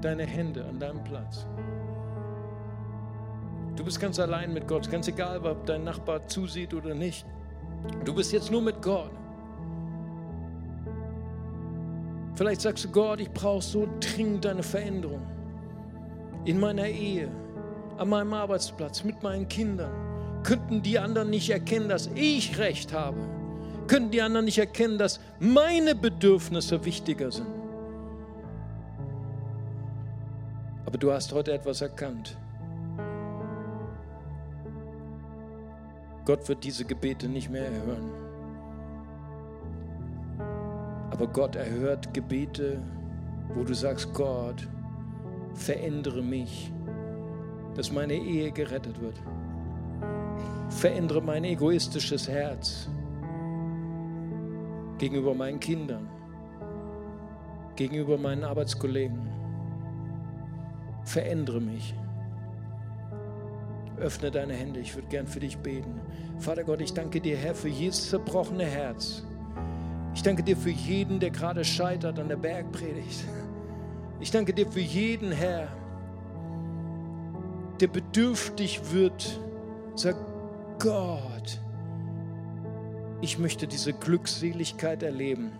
[0.00, 1.46] deine Hände an deinem Platz.
[3.76, 7.26] Du bist ganz allein mit Gott, ganz egal, ob dein Nachbar zusieht oder nicht.
[8.04, 9.10] Du bist jetzt nur mit Gott.
[12.36, 15.22] Vielleicht sagst du, Gott, ich brauche so dringend eine Veränderung.
[16.44, 17.28] In meiner Ehe,
[17.96, 19.92] an meinem Arbeitsplatz, mit meinen Kindern.
[20.42, 23.16] Könnten die anderen nicht erkennen, dass ich recht habe?
[23.86, 27.46] Könnten die anderen nicht erkennen, dass meine Bedürfnisse wichtiger sind?
[30.86, 32.36] Aber du hast heute etwas erkannt.
[36.24, 38.10] Gott wird diese Gebete nicht mehr erhören.
[41.10, 42.82] Aber Gott erhört Gebete,
[43.54, 44.66] wo du sagst, Gott,
[45.54, 46.72] verändere mich,
[47.74, 49.20] dass meine Ehe gerettet wird.
[50.70, 52.88] Verändere mein egoistisches Herz
[54.98, 56.08] gegenüber meinen Kindern,
[57.76, 59.28] gegenüber meinen Arbeitskollegen.
[61.04, 61.94] Verändere mich.
[63.98, 66.00] Öffne deine Hände, ich würde gern für dich beten.
[66.38, 69.24] Vater Gott, ich danke dir, Herr, für jedes zerbrochene Herz
[70.14, 73.24] ich danke dir für jeden, der gerade scheitert an der Bergpredigt.
[74.20, 75.68] Ich danke dir für jeden, Herr,
[77.80, 79.40] der bedürftig wird.
[79.96, 80.16] Sag,
[80.78, 81.60] Gott,
[83.20, 85.50] ich möchte diese Glückseligkeit erleben.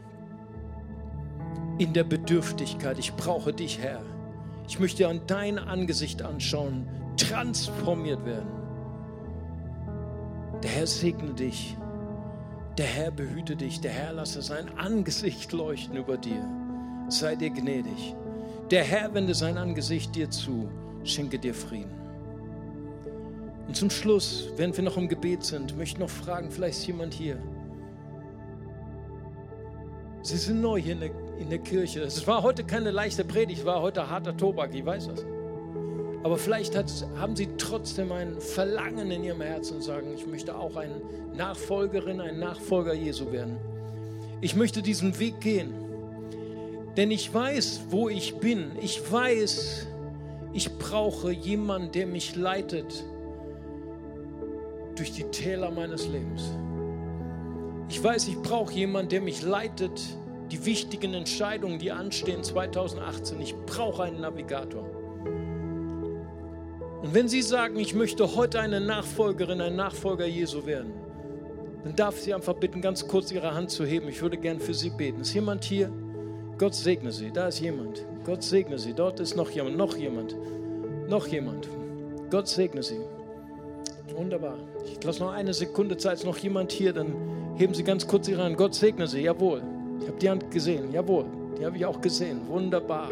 [1.78, 3.00] In der Bedürftigkeit.
[3.00, 4.02] Ich brauche dich, Herr.
[4.68, 6.86] Ich möchte an dein Angesicht anschauen,
[7.16, 8.48] transformiert werden.
[10.62, 11.76] Der Herr segne dich.
[12.78, 16.48] Der Herr behüte dich, der Herr lasse sein Angesicht leuchten über dir.
[17.08, 18.16] Sei dir gnädig.
[18.70, 20.68] Der Herr wende sein Angesicht dir zu,
[21.04, 21.92] schenke dir Frieden.
[23.68, 26.86] Und zum Schluss, während wir noch im Gebet sind, möchte ich noch fragen, vielleicht ist
[26.86, 27.38] jemand hier.
[30.22, 32.00] Sie sind neu hier in der, in der Kirche.
[32.00, 35.24] Es war heute keine leichte Predigt, war heute harter Tobak, ich weiß das.
[36.24, 40.56] Aber vielleicht hat, haben sie trotzdem ein Verlangen in ihrem Herzen und sagen, ich möchte
[40.56, 40.94] auch eine
[41.36, 43.58] Nachfolgerin, ein Nachfolger Jesu werden.
[44.40, 45.74] Ich möchte diesen Weg gehen.
[46.96, 48.72] Denn ich weiß, wo ich bin.
[48.80, 49.86] Ich weiß,
[50.54, 53.04] ich brauche jemanden, der mich leitet
[54.96, 56.42] durch die Täler meines Lebens.
[57.90, 60.00] Ich weiß, ich brauche jemanden, der mich leitet,
[60.50, 63.42] die wichtigen Entscheidungen, die anstehen 2018.
[63.42, 65.03] Ich brauche einen Navigator.
[67.04, 70.90] Und wenn Sie sagen, ich möchte heute eine Nachfolgerin, ein Nachfolger Jesu werden,
[71.84, 74.08] dann darf ich Sie einfach bitten, ganz kurz Ihre Hand zu heben.
[74.08, 75.20] Ich würde gern für Sie beten.
[75.20, 75.92] Ist jemand hier,
[76.56, 77.30] Gott segne sie.
[77.30, 78.06] Da ist jemand.
[78.24, 78.94] Gott segne sie.
[78.94, 79.76] Dort ist noch jemand.
[79.76, 80.34] Noch jemand.
[81.06, 81.68] Noch jemand.
[82.30, 83.00] Gott segne sie.
[84.16, 84.56] Wunderbar.
[84.86, 86.14] Ich lasse noch eine Sekunde Zeit.
[86.14, 86.94] Ist noch jemand hier?
[86.94, 87.12] Dann
[87.56, 88.56] heben Sie ganz kurz Ihre Hand.
[88.56, 89.20] Gott segne Sie.
[89.20, 89.62] Jawohl.
[90.00, 90.90] Ich habe die Hand gesehen.
[90.90, 91.26] Jawohl.
[91.58, 92.48] Die habe ich auch gesehen.
[92.48, 93.10] Wunderbar.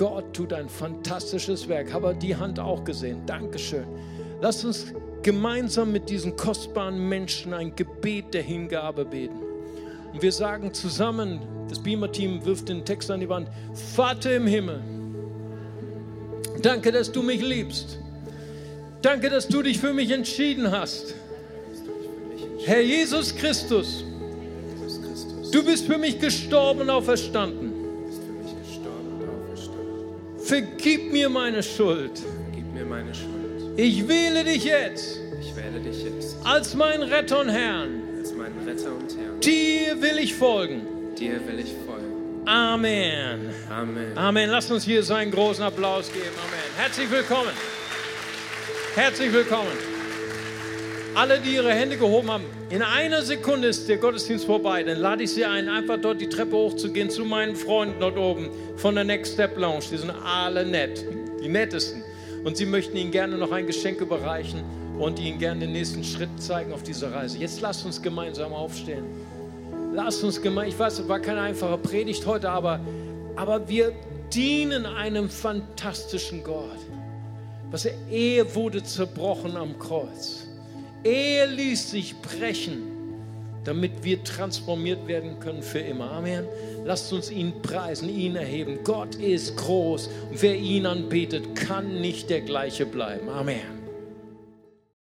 [0.00, 1.92] Gott tut ein fantastisches Werk.
[1.92, 3.20] Habe die Hand auch gesehen.
[3.26, 3.84] Dankeschön.
[4.40, 9.36] Lasst uns gemeinsam mit diesen kostbaren Menschen ein Gebet der Hingabe beten.
[10.10, 13.50] Und wir sagen zusammen, das Beamer-Team wirft den Text an die Wand,
[13.94, 14.80] Vater im Himmel,
[16.62, 17.98] danke, dass du mich liebst.
[19.02, 21.14] Danke, dass du dich für mich entschieden hast.
[22.64, 24.02] Herr Jesus Christus,
[25.52, 27.69] du bist für mich gestorben und auferstanden.
[30.50, 32.18] Vergib mir meine Schuld.
[32.18, 33.78] Vergib mir meine Schuld.
[33.78, 38.02] Ich wähle dich jetzt Ich wähle dich jetzt als mein Retter und Herrn.
[38.18, 39.38] als meinen Retter und Herrn.
[39.38, 40.80] Dir will ich folgen.
[41.16, 42.46] Dir will ich folgen.
[42.46, 43.54] Amen.
[43.70, 44.18] Amen.
[44.18, 44.50] Amen.
[44.50, 46.34] Lasst uns hier so einen großen Applaus geben.
[46.44, 46.58] Amen.
[46.76, 47.52] Herzlich willkommen.
[48.96, 49.89] Herzlich willkommen.
[51.14, 54.84] Alle, die ihre Hände gehoben haben, in einer Sekunde ist der Gottesdienst vorbei.
[54.84, 58.48] Dann lade ich Sie ein, einfach dort die Treppe hochzugehen zu meinen Freunden dort oben
[58.76, 59.84] von der Next Step Lounge.
[59.90, 61.04] Die sind alle nett,
[61.42, 62.04] die nettesten.
[62.44, 64.62] Und sie möchten Ihnen gerne noch ein Geschenk überreichen
[65.00, 67.38] und Ihnen gerne den nächsten Schritt zeigen auf dieser Reise.
[67.38, 69.04] Jetzt lasst uns gemeinsam aufstehen.
[69.92, 72.78] Lasst uns gemeinsam, ich weiß, es war keine einfache Predigt heute, aber,
[73.34, 73.92] aber wir
[74.32, 76.78] dienen einem fantastischen Gott.
[77.72, 80.39] Was er, Ehe wurde zerbrochen am Kreuz.
[81.04, 82.82] Ehe ließ sich brechen,
[83.64, 86.10] damit wir transformiert werden können für immer.
[86.12, 86.44] Amen.
[86.84, 88.80] Lasst uns ihn preisen, ihn erheben.
[88.84, 93.28] Gott ist groß wer ihn anbetet, kann nicht der gleiche bleiben.
[93.28, 93.79] Amen.